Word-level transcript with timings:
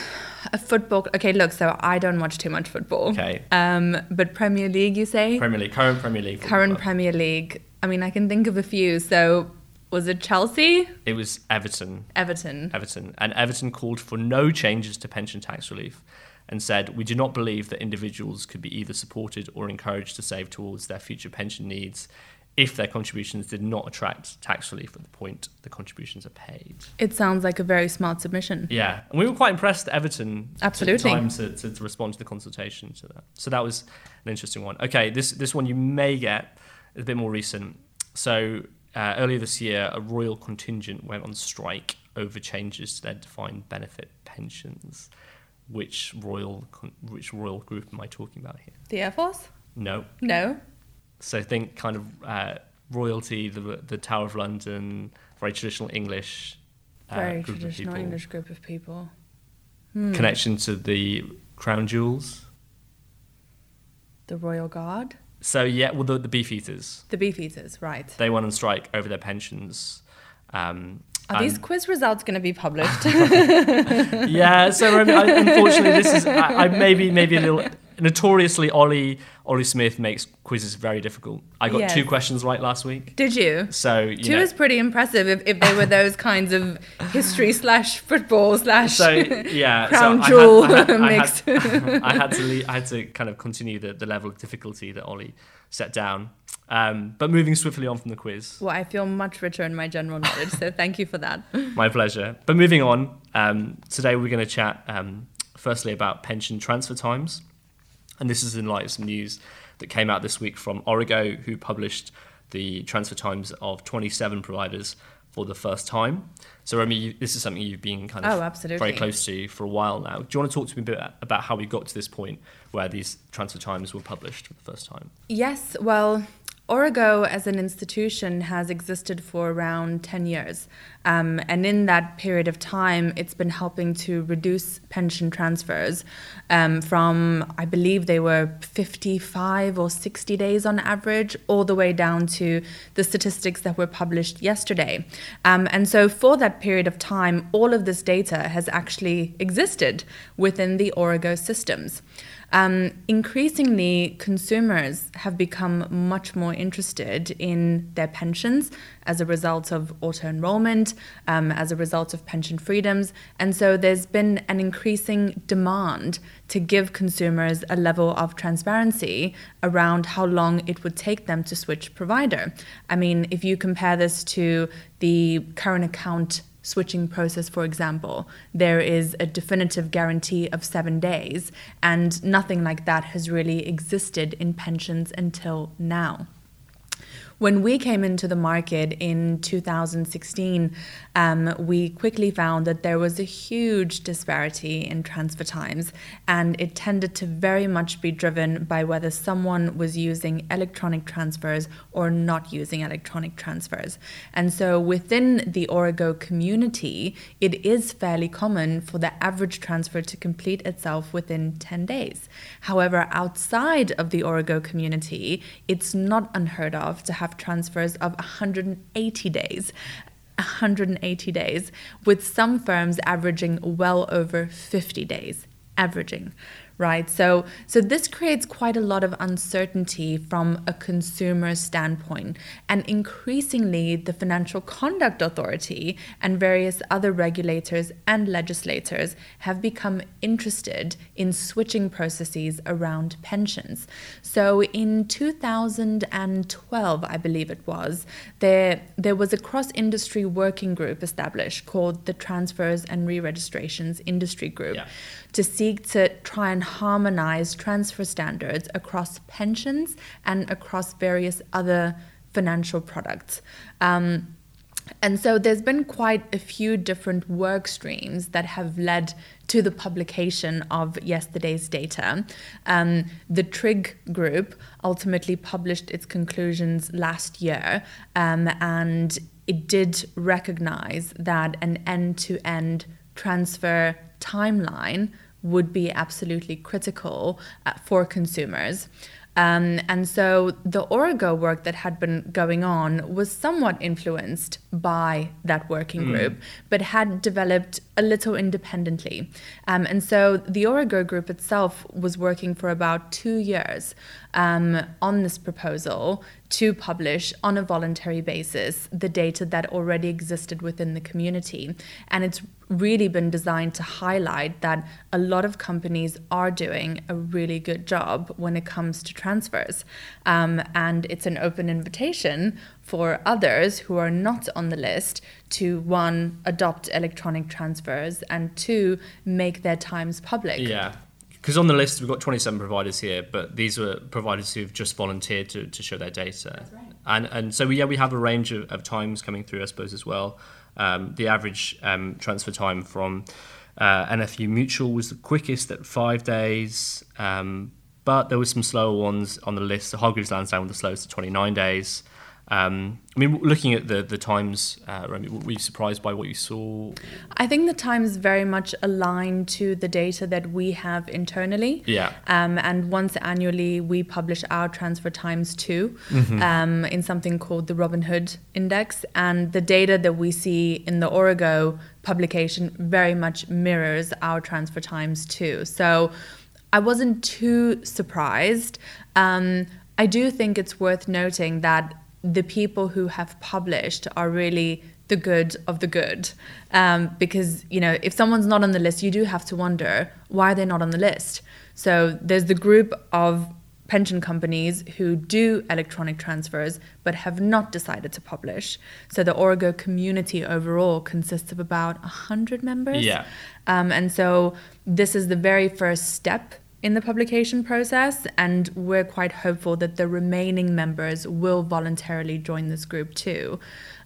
a 0.52 0.58
football. 0.58 1.06
Okay, 1.16 1.32
look. 1.32 1.52
So 1.52 1.76
I 1.80 1.98
don't 1.98 2.20
watch 2.20 2.38
too 2.38 2.50
much 2.50 2.68
football. 2.68 3.08
Okay. 3.08 3.44
Um, 3.50 3.96
but 4.10 4.34
Premier 4.34 4.68
League, 4.68 4.96
you 4.96 5.06
say? 5.06 5.38
Premier 5.38 5.58
League, 5.58 5.72
current 5.72 5.98
Premier 6.00 6.22
League. 6.22 6.42
Current 6.42 6.74
club. 6.74 6.82
Premier 6.82 7.12
League. 7.12 7.62
I 7.82 7.86
mean, 7.86 8.02
I 8.02 8.10
can 8.10 8.28
think 8.28 8.46
of 8.46 8.56
a 8.56 8.62
few. 8.62 9.00
So 9.00 9.50
was 9.90 10.06
it 10.06 10.20
Chelsea? 10.20 10.88
It 11.06 11.14
was 11.14 11.40
Everton. 11.48 12.04
Everton. 12.14 12.70
Everton. 12.74 13.14
And 13.18 13.32
Everton 13.32 13.72
called 13.72 14.00
for 14.00 14.18
no 14.18 14.50
changes 14.50 14.96
to 14.98 15.08
pension 15.08 15.40
tax 15.40 15.70
relief 15.70 16.02
and 16.50 16.62
said, 16.62 16.96
We 16.96 17.04
do 17.04 17.14
not 17.14 17.32
believe 17.32 17.70
that 17.70 17.80
individuals 17.80 18.44
could 18.44 18.60
be 18.60 18.76
either 18.76 18.92
supported 18.92 19.48
or 19.54 19.70
encouraged 19.70 20.16
to 20.16 20.22
save 20.22 20.50
towards 20.50 20.88
their 20.88 20.98
future 20.98 21.30
pension 21.30 21.66
needs 21.66 22.08
if 22.56 22.76
their 22.76 22.88
contributions 22.88 23.46
did 23.46 23.62
not 23.62 23.86
attract 23.86 24.38
tax 24.42 24.72
relief 24.72 24.94
at 24.94 25.02
the 25.02 25.08
point 25.08 25.48
the 25.62 25.68
contributions 25.68 26.26
are 26.26 26.30
paid. 26.30 26.84
It 26.98 27.14
sounds 27.14 27.44
like 27.44 27.58
a 27.60 27.64
very 27.64 27.88
smart 27.88 28.20
submission. 28.20 28.66
Yeah, 28.68 29.02
and 29.08 29.18
we 29.18 29.26
were 29.26 29.34
quite 29.34 29.52
impressed 29.52 29.86
that 29.86 29.94
Everton 29.94 30.50
Absolutely. 30.60 31.10
time 31.10 31.28
to, 31.30 31.54
to, 31.56 31.70
to 31.72 31.82
respond 31.82 32.14
to 32.14 32.18
the 32.18 32.24
consultation 32.24 32.92
to 32.94 33.06
that. 33.06 33.24
So 33.34 33.50
that 33.50 33.62
was 33.62 33.84
an 34.24 34.30
interesting 34.30 34.64
one. 34.64 34.76
Okay, 34.80 35.08
this 35.10 35.30
this 35.30 35.54
one 35.54 35.64
you 35.64 35.76
may 35.76 36.18
get 36.18 36.58
is 36.96 37.02
a 37.02 37.04
bit 37.04 37.16
more 37.16 37.30
recent. 37.30 37.78
So 38.14 38.62
uh, 38.96 39.14
earlier 39.16 39.38
this 39.38 39.60
year, 39.60 39.88
a 39.92 40.00
royal 40.00 40.36
contingent 40.36 41.04
went 41.04 41.22
on 41.22 41.32
strike 41.32 41.96
over 42.16 42.40
changes 42.40 42.96
to 42.96 43.02
their 43.02 43.14
defined 43.14 43.68
benefit 43.68 44.10
pensions. 44.24 45.08
Which 45.70 46.14
royal 46.18 46.66
which 47.10 47.32
royal 47.32 47.60
group 47.60 47.88
am 47.92 48.00
I 48.00 48.06
talking 48.06 48.42
about 48.42 48.58
here? 48.58 48.74
The 48.88 49.00
Air 49.02 49.12
Force? 49.12 49.48
No. 49.76 50.04
No. 50.20 50.56
So 51.20 51.42
think 51.42 51.76
kind 51.76 51.96
of 51.96 52.04
uh, 52.24 52.54
royalty, 52.90 53.48
the 53.48 53.60
the 53.86 53.98
Tower 53.98 54.26
of 54.26 54.34
London, 54.34 55.12
very 55.38 55.52
traditional 55.52 55.90
English. 55.92 56.58
uh, 57.10 57.14
Very 57.14 57.42
group 57.42 57.56
of 57.56 57.60
traditional 57.62 57.92
people. 57.94 58.04
English 58.04 58.26
group 58.26 58.50
of 58.50 58.60
people. 58.62 59.10
connection 59.92 60.56
to 60.56 60.74
the 60.76 61.24
crown 61.56 61.86
jewels. 61.86 62.46
The 64.26 64.36
Royal 64.36 64.68
Guard. 64.68 65.16
So 65.40 65.64
yeah, 65.64 65.90
well 65.92 66.04
the, 66.04 66.18
the 66.18 66.28
beefeaters 66.28 67.04
The 67.08 67.16
Beefeaters, 67.16 67.80
right. 67.80 68.08
they 68.18 68.28
went 68.30 68.44
on 68.44 68.52
strike 68.52 68.88
over 68.92 69.08
their 69.08 69.18
pensions. 69.18 70.02
Um, 70.52 71.02
Are 71.30 71.42
these 71.42 71.58
quiz 71.58 71.88
results 71.88 72.24
going 72.24 72.34
to 72.34 72.40
be 72.40 72.52
published? 72.52 73.04
yeah, 74.28 74.70
so 74.70 74.98
I 74.98 75.04
mean, 75.04 75.16
I, 75.16 75.24
unfortunately 75.30 76.02
this 76.02 76.12
is 76.14 76.26
I, 76.26 76.64
I 76.64 76.68
maybe 76.68 77.10
maybe 77.10 77.36
a 77.36 77.40
little 77.40 77.64
notoriously 78.00 78.70
Ollie 78.70 79.18
Ollie 79.46 79.64
Smith 79.64 79.98
makes 79.98 80.26
quizzes 80.44 80.74
very 80.74 81.00
difficult. 81.00 81.42
I 81.60 81.68
got 81.68 81.80
Yes. 81.80 81.94
two 81.94 82.04
questions 82.04 82.42
right 82.44 82.60
last 82.60 82.84
week, 82.84 83.14
Did 83.16 83.34
you? 83.36 83.68
so 83.70 84.00
you 84.00 84.16
Two 84.16 84.32
know, 84.36 84.42
is 84.42 84.52
pretty 84.52 84.78
impressive 84.78 85.28
if, 85.28 85.42
if 85.46 85.60
they 85.60 85.74
were 85.74 85.86
those 85.86 86.16
kinds 86.16 86.52
of 86.52 86.78
history 87.12 87.52
slash 87.52 87.98
football 87.98 88.56
slash 88.58 88.94
so 88.96 89.10
yeah, 89.10 89.88
crown 89.88 90.22
so 90.22 90.28
jewel 90.28 90.64
I 90.64 90.68
had, 90.78 90.90
I 90.90 91.12
had, 91.12 91.18
mix. 91.18 91.42
I 91.46 91.50
had, 91.68 92.02
I 92.02 92.14
had 92.14 92.32
to 92.32 92.42
le- 92.58 92.64
I 92.68 92.72
had 92.72 92.86
to 92.86 93.04
kind 93.06 93.28
of 93.30 93.38
continue 93.38 93.78
the, 93.78 93.92
the 93.92 94.06
level 94.06 94.30
of 94.30 94.38
difficulty 94.38 94.92
that 94.92 95.04
Ollie 95.04 95.34
set 95.68 95.92
down. 95.92 96.30
Um, 96.70 97.16
but 97.18 97.30
moving 97.30 97.56
swiftly 97.56 97.88
on 97.88 97.98
from 97.98 98.10
the 98.10 98.16
quiz. 98.16 98.58
well, 98.60 98.70
I 98.74 98.84
feel 98.84 99.04
much 99.04 99.42
richer 99.42 99.64
in 99.64 99.74
my 99.74 99.88
general 99.88 100.20
knowledge, 100.20 100.50
so 100.50 100.70
thank 100.70 101.00
you 101.00 101.04
for 101.06 101.18
that. 101.18 101.42
My 101.74 101.88
pleasure. 101.88 102.36
But 102.46 102.56
moving 102.56 102.80
on, 102.80 103.18
um, 103.34 103.78
today 103.88 104.14
we're 104.14 104.28
going 104.28 104.44
to 104.44 104.50
chat 104.50 104.84
um, 104.86 105.26
firstly 105.56 105.92
about 105.92 106.22
pension 106.22 106.60
transfer 106.60 106.94
times. 106.94 107.42
And 108.20 108.30
this 108.30 108.44
is 108.44 108.54
in 108.54 108.66
light 108.66 108.84
of 108.84 108.90
some 108.92 109.06
news 109.06 109.40
that 109.78 109.88
came 109.88 110.10
out 110.10 110.22
this 110.22 110.38
week 110.40 110.56
from 110.56 110.82
Origo, 110.86 111.32
who 111.32 111.56
published 111.56 112.12
the 112.50 112.82
transfer 112.84 113.14
times 113.16 113.52
of 113.60 113.82
27 113.82 114.42
providers 114.42 114.94
for 115.30 115.44
the 115.44 115.54
first 115.54 115.86
time. 115.86 116.28
So, 116.64 116.76
Romy, 116.78 116.94
you, 116.96 117.14
this 117.18 117.36
is 117.36 117.42
something 117.42 117.62
you've 117.62 117.80
been 117.80 118.08
kind 118.08 118.24
of 118.26 118.42
Oh, 118.42 118.68
very 118.76 118.92
close 118.92 119.24
to 119.26 119.46
for 119.48 119.64
a 119.64 119.68
while 119.68 120.00
now. 120.00 120.18
Do 120.18 120.26
you 120.32 120.40
want 120.40 120.50
to 120.50 120.54
talk 120.54 120.68
to 120.68 120.76
me 120.76 120.82
a 120.82 120.84
bit 120.84 120.98
about 121.22 121.42
how 121.44 121.54
we 121.56 121.66
got 121.66 121.86
to 121.86 121.94
this 121.94 122.08
point 122.08 122.40
where 122.72 122.88
these 122.88 123.18
transfer 123.30 123.58
times 123.58 123.94
were 123.94 124.00
published 124.00 124.48
for 124.48 124.54
the 124.54 124.62
first 124.62 124.86
time? 124.86 125.10
Yes, 125.28 125.76
well, 125.80 126.26
Origo 126.70 127.24
as 127.24 127.48
an 127.48 127.58
institution 127.58 128.42
has 128.42 128.70
existed 128.70 129.24
for 129.24 129.50
around 129.50 130.04
10 130.04 130.26
years. 130.26 130.68
Um, 131.04 131.40
and 131.48 131.66
in 131.66 131.86
that 131.86 132.16
period 132.16 132.46
of 132.46 132.60
time, 132.60 133.12
it's 133.16 133.34
been 133.34 133.50
helping 133.50 133.92
to 133.94 134.22
reduce 134.24 134.78
pension 134.88 135.30
transfers 135.30 136.04
um, 136.48 136.80
from, 136.80 137.52
I 137.58 137.64
believe 137.64 138.06
they 138.06 138.20
were 138.20 138.52
55 138.60 139.78
or 139.80 139.90
60 139.90 140.36
days 140.36 140.64
on 140.64 140.78
average, 140.78 141.36
all 141.48 141.64
the 141.64 141.74
way 141.74 141.92
down 141.92 142.26
to 142.38 142.62
the 142.94 143.02
statistics 143.02 143.62
that 143.62 143.76
were 143.76 143.88
published 143.88 144.40
yesterday. 144.40 145.04
Um, 145.44 145.66
and 145.72 145.88
so, 145.88 146.08
for 146.08 146.36
that 146.36 146.60
period 146.60 146.86
of 146.86 146.98
time, 146.98 147.48
all 147.50 147.74
of 147.74 147.84
this 147.84 148.02
data 148.02 148.48
has 148.48 148.68
actually 148.68 149.34
existed 149.40 150.04
within 150.36 150.76
the 150.76 150.92
Origo 150.92 151.34
systems. 151.34 152.02
Um, 152.52 152.92
increasingly, 153.06 154.16
consumers 154.18 155.10
have 155.14 155.36
become 155.36 155.86
much 155.90 156.34
more 156.34 156.52
interested 156.52 157.30
in 157.32 157.90
their 157.94 158.08
pensions 158.08 158.70
as 159.06 159.20
a 159.20 159.26
result 159.26 159.70
of 159.70 159.94
auto 160.00 160.28
enrollment, 160.28 160.94
um, 161.28 161.52
as 161.52 161.70
a 161.70 161.76
result 161.76 162.12
of 162.12 162.26
pension 162.26 162.58
freedoms. 162.58 163.12
And 163.38 163.54
so 163.54 163.76
there's 163.76 164.06
been 164.06 164.38
an 164.48 164.58
increasing 164.60 165.42
demand 165.46 166.18
to 166.48 166.58
give 166.58 166.92
consumers 166.92 167.62
a 167.70 167.76
level 167.76 168.10
of 168.16 168.34
transparency 168.34 169.34
around 169.62 170.06
how 170.06 170.24
long 170.26 170.66
it 170.68 170.82
would 170.82 170.96
take 170.96 171.26
them 171.26 171.44
to 171.44 171.54
switch 171.54 171.94
provider. 171.94 172.52
I 172.88 172.96
mean, 172.96 173.26
if 173.30 173.44
you 173.44 173.56
compare 173.56 173.96
this 173.96 174.24
to 174.24 174.68
the 174.98 175.44
current 175.54 175.84
account 175.84 176.42
switching 176.62 177.08
process, 177.08 177.48
for 177.48 177.64
example. 177.64 178.28
There 178.54 178.80
is 178.80 179.16
a 179.18 179.26
definitive 179.26 179.90
guarantee 179.90 180.48
of 180.48 180.64
seven 180.64 181.00
days, 181.00 181.52
and 181.82 182.22
nothing 182.22 182.62
like 182.64 182.84
that 182.86 183.04
has 183.04 183.30
really 183.30 183.66
existed 183.66 184.34
in 184.34 184.54
pensions 184.54 185.12
until 185.16 185.72
now. 185.78 186.26
When 187.40 187.62
we 187.62 187.78
came 187.78 188.04
into 188.04 188.28
the 188.28 188.36
market 188.36 188.98
in 189.00 189.40
2016, 189.40 190.76
um, 191.16 191.54
we 191.58 191.88
quickly 191.88 192.30
found 192.30 192.66
that 192.66 192.82
there 192.82 192.98
was 192.98 193.18
a 193.18 193.22
huge 193.22 194.00
disparity 194.00 194.80
in 194.82 195.02
transfer 195.02 195.42
times, 195.42 195.90
and 196.28 196.60
it 196.60 196.74
tended 196.74 197.14
to 197.14 197.24
very 197.24 197.66
much 197.66 198.02
be 198.02 198.12
driven 198.12 198.64
by 198.64 198.84
whether 198.84 199.10
someone 199.10 199.78
was 199.78 199.96
using 199.96 200.46
electronic 200.50 201.06
transfers 201.06 201.66
or 201.92 202.10
not 202.10 202.52
using 202.52 202.80
electronic 202.80 203.36
transfers. 203.36 203.98
And 204.34 204.52
so 204.52 204.78
within 204.78 205.42
the 205.46 205.66
Origo 205.68 206.12
community, 206.12 207.16
it 207.40 207.64
is 207.64 207.94
fairly 207.94 208.28
common 208.28 208.82
for 208.82 208.98
the 208.98 209.14
average 209.24 209.60
transfer 209.60 210.02
to 210.02 210.16
complete 210.18 210.60
itself 210.66 211.14
within 211.14 211.54
10 211.56 211.86
days. 211.86 212.28
However, 212.60 213.08
outside 213.12 213.92
of 213.92 214.10
the 214.10 214.22
Origo 214.22 214.60
community, 214.60 215.42
it's 215.66 215.94
not 215.94 216.30
unheard 216.34 216.74
of 216.74 217.02
to 217.04 217.14
have 217.14 217.29
have 217.30 217.38
transfers 217.38 217.94
of 217.96 218.12
180 218.14 219.30
days. 219.30 219.72
180 220.38 221.32
days, 221.32 221.70
with 222.06 222.26
some 222.26 222.58
firms 222.58 222.98
averaging 223.04 223.58
well 223.62 224.08
over 224.10 224.46
50 224.46 225.04
days, 225.04 225.46
averaging 225.76 226.32
right? 226.80 227.10
So, 227.10 227.44
so 227.66 227.82
this 227.82 228.08
creates 228.08 228.46
quite 228.46 228.74
a 228.74 228.80
lot 228.80 229.04
of 229.04 229.14
uncertainty 229.20 230.16
from 230.16 230.64
a 230.66 230.72
consumer 230.72 231.54
standpoint. 231.54 232.38
And 232.70 232.88
increasingly, 232.88 233.96
the 233.96 234.14
Financial 234.14 234.62
Conduct 234.62 235.20
Authority 235.20 235.98
and 236.22 236.40
various 236.40 236.80
other 236.90 237.12
regulators 237.12 237.92
and 238.06 238.26
legislators 238.26 239.14
have 239.40 239.60
become 239.60 240.00
interested 240.22 240.96
in 241.16 241.34
switching 241.34 241.90
processes 241.90 242.62
around 242.64 243.16
pensions. 243.20 243.86
So, 244.22 244.62
in 244.62 245.06
2012, 245.06 247.04
I 247.04 247.16
believe 247.18 247.50
it 247.50 247.60
was, 247.66 248.06
there, 248.38 248.80
there 248.96 249.14
was 249.14 249.34
a 249.34 249.38
cross 249.38 249.70
industry 249.74 250.24
working 250.24 250.74
group 250.74 251.02
established 251.02 251.66
called 251.66 252.06
the 252.06 252.14
Transfers 252.14 252.86
and 252.86 253.06
Re 253.06 253.20
Registrations 253.20 254.00
Industry 254.06 254.48
Group 254.48 254.76
yeah. 254.76 254.88
To 255.32 255.44
seek 255.44 255.88
to 255.90 256.08
try 256.20 256.50
and 256.50 256.62
harmonize 256.62 257.54
transfer 257.54 258.04
standards 258.04 258.68
across 258.74 259.20
pensions 259.26 259.96
and 260.24 260.50
across 260.50 260.94
various 260.94 261.42
other 261.52 261.96
financial 262.32 262.80
products. 262.80 263.42
Um, 263.80 264.36
and 265.02 265.20
so 265.20 265.38
there's 265.38 265.62
been 265.62 265.84
quite 265.84 266.34
a 266.34 266.38
few 266.38 266.76
different 266.76 267.28
work 267.28 267.68
streams 267.68 268.28
that 268.28 268.44
have 268.44 268.78
led 268.78 269.14
to 269.48 269.62
the 269.62 269.70
publication 269.70 270.62
of 270.70 271.00
yesterday's 271.02 271.68
data. 271.68 272.24
Um, 272.66 273.04
the 273.28 273.42
TRIG 273.42 273.96
group 274.12 274.54
ultimately 274.82 275.36
published 275.36 275.90
its 275.90 276.06
conclusions 276.06 276.92
last 276.92 277.40
year, 277.40 277.82
um, 278.16 278.48
and 278.60 279.18
it 279.46 279.66
did 279.66 280.08
recognize 280.16 281.14
that 281.18 281.56
an 281.60 281.78
end 281.86 282.18
to 282.18 282.38
end 282.46 282.86
transfer 283.14 283.96
timeline 284.20 285.10
would 285.42 285.72
be 285.72 285.90
absolutely 285.90 286.56
critical 286.56 287.40
uh, 287.64 287.72
for 287.84 288.04
consumers. 288.04 288.88
Um, 289.36 289.80
and 289.88 290.08
so 290.08 290.50
the 290.64 290.82
Origo 290.82 291.34
work 291.34 291.62
that 291.64 291.76
had 291.76 292.00
been 292.00 292.28
going 292.32 292.64
on 292.64 293.14
was 293.14 293.30
somewhat 293.30 293.76
influenced 293.80 294.58
by 294.72 295.30
that 295.44 295.70
working 295.70 296.02
mm. 296.02 296.12
group, 296.12 296.42
but 296.68 296.82
had 296.82 297.22
developed 297.22 297.80
a 297.96 298.02
little 298.02 298.34
independently. 298.34 299.30
Um, 299.68 299.86
and 299.86 300.02
so 300.02 300.36
the 300.36 300.66
Origo 300.66 301.04
group 301.04 301.30
itself 301.30 301.86
was 301.92 302.18
working 302.18 302.54
for 302.54 302.70
about 302.70 303.12
two 303.12 303.36
years 303.36 303.94
um, 304.34 304.80
on 305.00 305.22
this 305.22 305.38
proposal 305.38 306.22
to 306.50 306.74
publish 306.74 307.32
on 307.44 307.56
a 307.56 307.62
voluntary 307.62 308.20
basis 308.20 308.88
the 308.92 309.08
data 309.08 309.44
that 309.46 309.66
already 309.66 310.08
existed 310.08 310.62
within 310.62 310.94
the 310.94 311.00
community. 311.00 311.74
And 312.08 312.24
it's 312.24 312.42
really 312.68 313.08
been 313.08 313.30
designed 313.30 313.74
to 313.74 313.82
highlight 313.82 314.60
that 314.60 314.86
a 315.12 315.18
lot 315.18 315.44
of 315.44 315.58
companies 315.58 316.16
are 316.30 316.50
doing 316.50 317.00
a 317.08 317.14
really 317.14 317.58
good 317.58 317.86
job 317.86 318.32
when 318.36 318.56
it 318.56 318.64
comes 318.64 319.02
to 319.02 319.14
transfers. 319.14 319.84
Um, 320.26 320.62
and 320.74 321.06
it's 321.10 321.26
an 321.26 321.38
open 321.38 321.68
invitation 321.68 322.58
for 322.80 323.20
others 323.26 323.80
who 323.80 323.96
are 323.96 324.10
not 324.10 324.48
on 324.54 324.68
the 324.68 324.76
list 324.76 325.20
to 325.50 325.80
one, 325.80 326.40
adopt 326.44 326.88
electronic 326.92 327.48
transfers, 327.48 328.22
and 328.24 328.56
two, 328.56 328.98
make 329.24 329.62
their 329.62 329.76
times 329.76 330.20
public. 330.20 330.60
Yeah 330.60 330.94
because 331.40 331.56
on 331.56 331.66
the 331.66 331.74
list 331.74 332.00
we've 332.00 332.08
got 332.08 332.20
27 332.20 332.58
providers 332.58 333.00
here, 333.00 333.22
but 333.22 333.56
these 333.56 333.78
were 333.78 333.96
providers 334.10 334.52
who've 334.52 334.72
just 334.72 334.96
volunteered 334.96 335.48
to, 335.50 335.66
to 335.66 335.82
show 335.82 335.96
their 335.96 336.10
data. 336.10 336.66
Right. 336.72 336.92
And 337.06 337.26
and 337.26 337.54
so 337.54 337.68
yeah, 337.70 337.84
we 337.84 337.96
have 337.96 338.12
a 338.12 338.18
range 338.18 338.52
of, 338.52 338.70
of 338.70 338.82
times 338.82 339.22
coming 339.22 339.44
through, 339.44 339.62
I 339.62 339.66
suppose 339.66 339.94
as 339.94 340.04
well. 340.04 340.38
Um, 340.76 341.14
the 341.16 341.28
average 341.28 341.78
um, 341.82 342.16
transfer 342.18 342.50
time 342.50 342.82
from 342.82 343.24
uh, 343.78 344.06
NFU 344.06 344.48
Mutual 344.48 344.92
was 344.92 345.08
the 345.08 345.16
quickest 345.16 345.70
at 345.70 345.84
five 345.86 346.24
days, 346.24 347.04
um, 347.18 347.72
but 348.04 348.28
there 348.28 348.38
were 348.38 348.44
some 348.44 348.62
slower 348.62 348.96
ones 348.96 349.38
on 349.38 349.54
the 349.54 349.60
list. 349.60 349.90
The 349.90 349.98
Hargreaves 349.98 350.30
Lansdown 350.30 350.62
was 350.62 350.72
the 350.72 350.78
slowest 350.78 351.06
at 351.06 351.10
29 351.10 351.54
days. 351.54 352.02
Um, 352.50 352.98
I 353.16 353.20
mean, 353.20 353.38
looking 353.42 353.74
at 353.74 353.86
the 353.86 354.02
the 354.02 354.18
times, 354.18 354.78
uh, 354.88 355.06
Romy, 355.08 355.28
were 355.28 355.52
you 355.52 355.58
surprised 355.58 356.02
by 356.02 356.12
what 356.12 356.26
you 356.26 356.34
saw? 356.34 356.92
I 357.36 357.46
think 357.46 357.68
the 357.68 357.74
times 357.74 358.16
very 358.16 358.44
much 358.44 358.74
align 358.82 359.46
to 359.46 359.76
the 359.76 359.86
data 359.86 360.26
that 360.26 360.50
we 360.50 360.72
have 360.72 361.08
internally. 361.08 361.84
Yeah. 361.86 362.12
Um, 362.26 362.58
and 362.58 362.90
once 362.90 363.16
annually, 363.16 363.80
we 363.80 364.02
publish 364.02 364.42
our 364.50 364.68
transfer 364.68 365.10
times 365.10 365.54
too, 365.54 365.96
mm-hmm. 366.08 366.42
um, 366.42 366.84
in 366.86 367.02
something 367.02 367.38
called 367.38 367.68
the 367.68 367.74
Robin 367.74 368.02
Hood 368.02 368.36
Index, 368.54 369.04
and 369.14 369.52
the 369.52 369.60
data 369.60 369.96
that 369.98 370.14
we 370.14 370.32
see 370.32 370.82
in 370.86 370.98
the 370.98 371.06
Origo 371.06 371.78
publication 372.02 372.74
very 372.78 373.14
much 373.14 373.48
mirrors 373.48 374.12
our 374.22 374.40
transfer 374.40 374.80
times 374.80 375.24
too. 375.24 375.64
So. 375.64 376.10
I 376.72 376.78
wasn't 376.78 377.24
too 377.24 377.84
surprised. 377.84 378.78
Um, 379.16 379.66
I 379.98 380.06
do 380.06 380.30
think 380.30 380.56
it's 380.56 380.78
worth 380.78 381.08
noting 381.08 381.62
that 381.62 381.99
the 382.22 382.42
people 382.42 382.88
who 382.88 383.08
have 383.08 383.38
published 383.40 384.06
are 384.16 384.28
really 384.28 384.82
the 385.08 385.16
good 385.16 385.56
of 385.66 385.80
the 385.80 385.86
good. 385.86 386.30
Um, 386.70 387.14
because, 387.18 387.64
you 387.70 387.80
know, 387.80 387.98
if 388.02 388.12
someone's 388.12 388.46
not 388.46 388.62
on 388.62 388.72
the 388.72 388.78
list, 388.78 389.02
you 389.02 389.10
do 389.10 389.24
have 389.24 389.44
to 389.46 389.56
wonder 389.56 390.12
why 390.28 390.54
they're 390.54 390.66
not 390.66 390.82
on 390.82 390.90
the 390.90 390.98
list. 390.98 391.42
So 391.74 392.18
there's 392.20 392.44
the 392.46 392.54
group 392.54 392.92
of 393.12 393.52
pension 393.90 394.20
companies 394.20 394.84
who 394.96 395.16
do 395.16 395.64
electronic 395.68 396.16
transfers 396.16 396.78
but 397.02 397.12
have 397.16 397.40
not 397.40 397.72
decided 397.72 398.12
to 398.12 398.20
publish. 398.20 398.78
So 399.08 399.24
the 399.24 399.34
Origo 399.34 399.72
community 399.72 400.44
overall 400.44 401.00
consists 401.00 401.50
of 401.50 401.58
about 401.58 402.00
100 402.02 402.62
members. 402.62 403.04
Yeah. 403.04 403.26
Um, 403.66 403.90
and 403.90 404.12
so 404.12 404.54
this 404.86 405.16
is 405.16 405.26
the 405.26 405.34
very 405.34 405.68
first 405.68 406.14
step 406.14 406.54
in 406.82 406.94
the 406.94 407.00
publication 407.00 407.62
process, 407.62 408.26
and 408.38 408.70
we're 408.74 409.04
quite 409.04 409.32
hopeful 409.32 409.76
that 409.76 409.96
the 409.96 410.08
remaining 410.08 410.74
members 410.74 411.26
will 411.26 411.62
voluntarily 411.62 412.38
join 412.38 412.68
this 412.68 412.84
group 412.84 413.14
too. 413.14 413.60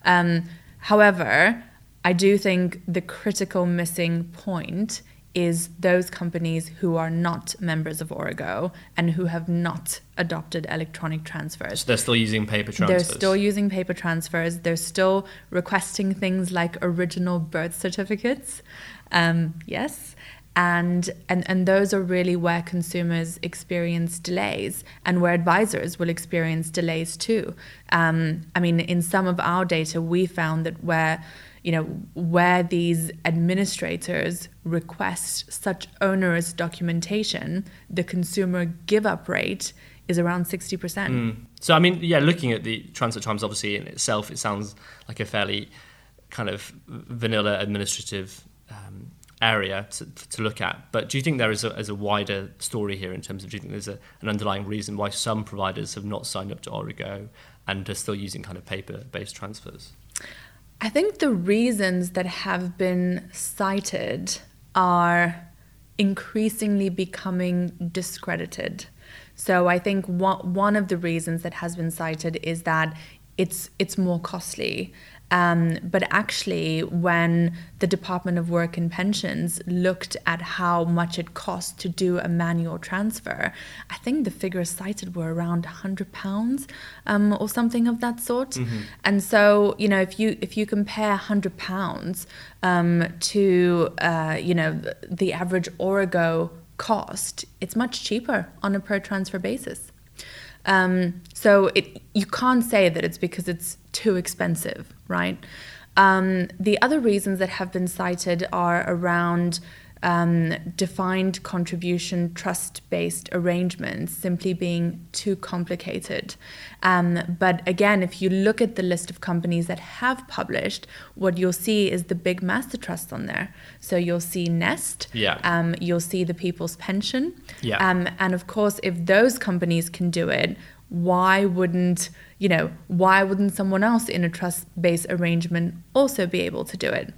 Um, 0.04 0.44
however, 0.78 1.62
I 2.04 2.12
do 2.12 2.36
think 2.36 2.80
the 2.86 3.00
critical 3.00 3.64
missing 3.64 4.24
point 4.32 5.02
is 5.34 5.68
those 5.80 6.10
companies 6.10 6.68
who 6.80 6.94
are 6.94 7.10
not 7.10 7.56
members 7.60 8.00
of 8.00 8.12
Origo 8.12 8.72
and 8.96 9.10
who 9.10 9.24
have 9.24 9.48
not 9.48 10.00
adopted 10.16 10.64
electronic 10.70 11.24
transfers. 11.24 11.80
So 11.80 11.86
they're 11.86 11.96
still 11.96 12.14
using 12.14 12.46
paper 12.46 12.70
transfers. 12.70 13.08
They're 13.08 13.16
still 13.16 13.34
using 13.34 13.68
paper 13.68 13.94
transfers. 13.94 14.60
They're 14.60 14.76
still 14.76 15.26
requesting 15.50 16.14
things 16.14 16.52
like 16.52 16.76
original 16.82 17.40
birth 17.40 17.74
certificates. 17.74 18.62
Um, 19.10 19.54
yes 19.66 20.14
and 20.56 21.11
and 21.28 21.49
and 21.49 21.66
those 21.66 21.92
are 21.92 22.02
really 22.02 22.37
where 22.37 22.62
consumers 22.62 23.38
experience 23.42 24.18
delays 24.18 24.84
and 25.04 25.20
where 25.20 25.32
advisors 25.32 25.99
will 25.99 26.08
experience 26.08 26.70
delays 26.70 27.16
too 27.16 27.54
um, 27.90 28.42
i 28.54 28.61
mean 28.61 28.78
in 28.78 29.02
some 29.02 29.26
of 29.26 29.40
our 29.40 29.64
data 29.64 30.00
we 30.00 30.26
found 30.26 30.64
that 30.64 30.82
where 30.84 31.23
you 31.62 31.73
know 31.73 31.82
where 32.14 32.62
these 32.62 33.11
administrators 33.25 34.49
request 34.64 35.50
such 35.52 35.88
onerous 36.00 36.52
documentation 36.52 37.64
the 37.90 38.04
consumer 38.04 38.66
give 38.87 39.06
up 39.06 39.28
rate 39.28 39.73
is 40.06 40.18
around 40.18 40.44
60% 40.44 40.78
mm. 40.78 41.37
so 41.61 41.75
i 41.75 41.78
mean 41.78 41.99
yeah 42.00 42.18
looking 42.18 42.52
at 42.52 42.62
the 42.62 42.80
transfer 42.92 43.20
times 43.20 43.42
obviously 43.42 43.76
in 43.76 43.87
itself 43.88 44.30
it 44.30 44.38
sounds 44.38 44.76
like 45.08 45.18
a 45.18 45.25
fairly 45.25 45.68
kind 46.30 46.49
of 46.49 46.73
vanilla 46.87 47.58
administrative 47.58 48.44
um, 48.70 49.11
area 49.44 49.86
to, 49.90 50.06
to 50.06 50.42
look 50.42 50.60
at. 50.60 50.90
But 50.90 51.08
do 51.08 51.18
you 51.18 51.22
think 51.22 51.38
there 51.38 51.50
is 51.50 51.64
a, 51.64 51.78
is 51.78 51.88
a 51.88 51.94
wider 51.94 52.50
story 52.58 52.96
here 52.96 53.12
in 53.12 53.20
terms 53.20 53.44
of 53.44 53.50
do 53.50 53.56
you 53.56 53.60
think 53.60 53.72
there's 53.72 53.88
a, 53.88 53.98
an 54.22 54.28
underlying 54.28 54.66
reason 54.66 54.96
why 54.96 55.10
some 55.10 55.44
providers 55.44 55.94
have 55.94 56.04
not 56.04 56.26
signed 56.26 56.50
up 56.50 56.60
to 56.62 56.70
Origo 56.70 57.28
and 57.66 57.88
are 57.88 57.94
still 57.94 58.14
using 58.14 58.42
kind 58.42 58.56
of 58.56 58.64
paper 58.64 59.04
based 59.12 59.36
transfers? 59.36 59.92
I 60.80 60.88
think 60.88 61.18
the 61.18 61.30
reasons 61.30 62.10
that 62.10 62.26
have 62.26 62.76
been 62.78 63.28
cited 63.32 64.38
are 64.74 65.48
increasingly 65.98 66.88
becoming 66.88 67.90
discredited. 67.92 68.86
So 69.36 69.68
I 69.68 69.78
think 69.78 70.06
one, 70.06 70.54
one 70.54 70.76
of 70.76 70.88
the 70.88 70.96
reasons 70.96 71.42
that 71.42 71.54
has 71.54 71.76
been 71.76 71.90
cited 71.90 72.38
is 72.42 72.62
that 72.62 72.96
it's 73.36 73.70
it's 73.78 73.98
more 73.98 74.20
costly. 74.20 74.92
Um, 75.30 75.78
but 75.82 76.04
actually, 76.10 76.80
when 76.82 77.56
the 77.80 77.86
Department 77.86 78.38
of 78.38 78.50
Work 78.50 78.76
and 78.76 78.90
Pensions 78.90 79.60
looked 79.66 80.16
at 80.26 80.40
how 80.40 80.84
much 80.84 81.18
it 81.18 81.34
cost 81.34 81.78
to 81.80 81.88
do 81.88 82.18
a 82.18 82.28
manual 82.28 82.78
transfer, 82.78 83.52
I 83.90 83.96
think 83.96 84.24
the 84.24 84.30
figures 84.30 84.70
cited 84.70 85.16
were 85.16 85.34
around 85.34 85.64
100 85.64 86.12
pounds 86.12 86.68
um, 87.06 87.36
or 87.40 87.48
something 87.48 87.88
of 87.88 88.00
that 88.00 88.20
sort. 88.20 88.50
Mm-hmm. 88.50 88.80
And 89.02 89.22
so, 89.22 89.74
you 89.78 89.88
know, 89.88 90.00
if 90.00 90.20
you 90.20 90.36
if 90.40 90.56
you 90.56 90.66
compare 90.66 91.10
100 91.10 91.56
pounds 91.56 92.26
um, 92.62 93.04
to 93.20 93.92
uh, 93.98 94.38
you 94.40 94.54
know 94.54 94.80
the 95.08 95.32
average 95.32 95.68
Origo 95.78 96.50
cost, 96.76 97.44
it's 97.60 97.74
much 97.74 98.04
cheaper 98.04 98.48
on 98.62 98.74
a 98.74 98.80
per 98.80 99.00
transfer 99.00 99.38
basis. 99.38 99.90
Um, 100.66 101.22
so 101.34 101.70
it 101.74 102.00
you 102.14 102.26
can't 102.26 102.64
say 102.64 102.88
that 102.88 103.04
it's 103.04 103.18
because 103.18 103.48
it's 103.48 103.78
too 103.94 104.16
expensive, 104.16 104.92
right? 105.08 105.38
Um, 105.96 106.48
the 106.60 106.80
other 106.82 107.00
reasons 107.00 107.38
that 107.38 107.48
have 107.48 107.72
been 107.72 107.88
cited 107.88 108.46
are 108.52 108.84
around 108.86 109.60
um, 110.04 110.52
defined 110.76 111.42
contribution 111.42 112.34
trust 112.34 112.82
based 112.90 113.30
arrangements 113.32 114.12
simply 114.12 114.52
being 114.52 115.06
too 115.12 115.34
complicated. 115.34 116.36
Um, 116.82 117.36
but 117.38 117.66
again, 117.66 118.02
if 118.02 118.20
you 118.20 118.28
look 118.28 118.60
at 118.60 118.76
the 118.76 118.82
list 118.82 119.08
of 119.08 119.22
companies 119.22 119.66
that 119.66 119.78
have 119.80 120.28
published, 120.28 120.86
what 121.14 121.38
you'll 121.38 121.54
see 121.54 121.90
is 121.90 122.04
the 122.04 122.14
big 122.14 122.42
master 122.42 122.76
trusts 122.76 123.14
on 123.14 123.24
there. 123.24 123.54
So 123.80 123.96
you'll 123.96 124.20
see 124.20 124.44
Nest, 124.44 125.08
yeah. 125.14 125.40
Um, 125.42 125.74
you'll 125.80 126.00
see 126.00 126.22
the 126.22 126.34
People's 126.34 126.76
Pension. 126.76 127.34
Yeah. 127.62 127.78
Um, 127.78 128.06
and 128.18 128.34
of 128.34 128.46
course, 128.46 128.78
if 128.82 129.06
those 129.06 129.38
companies 129.38 129.88
can 129.88 130.10
do 130.10 130.28
it, 130.28 130.58
why 130.94 131.44
wouldn't 131.44 132.08
you 132.38 132.48
know 132.48 132.70
why 132.86 133.24
wouldn't 133.24 133.52
someone 133.52 133.82
else 133.82 134.08
in 134.08 134.22
a 134.22 134.28
trust 134.28 134.66
based 134.80 135.06
arrangement 135.10 135.74
also 135.92 136.24
be 136.24 136.40
able 136.42 136.64
to 136.64 136.76
do 136.76 136.88
it? 136.88 137.12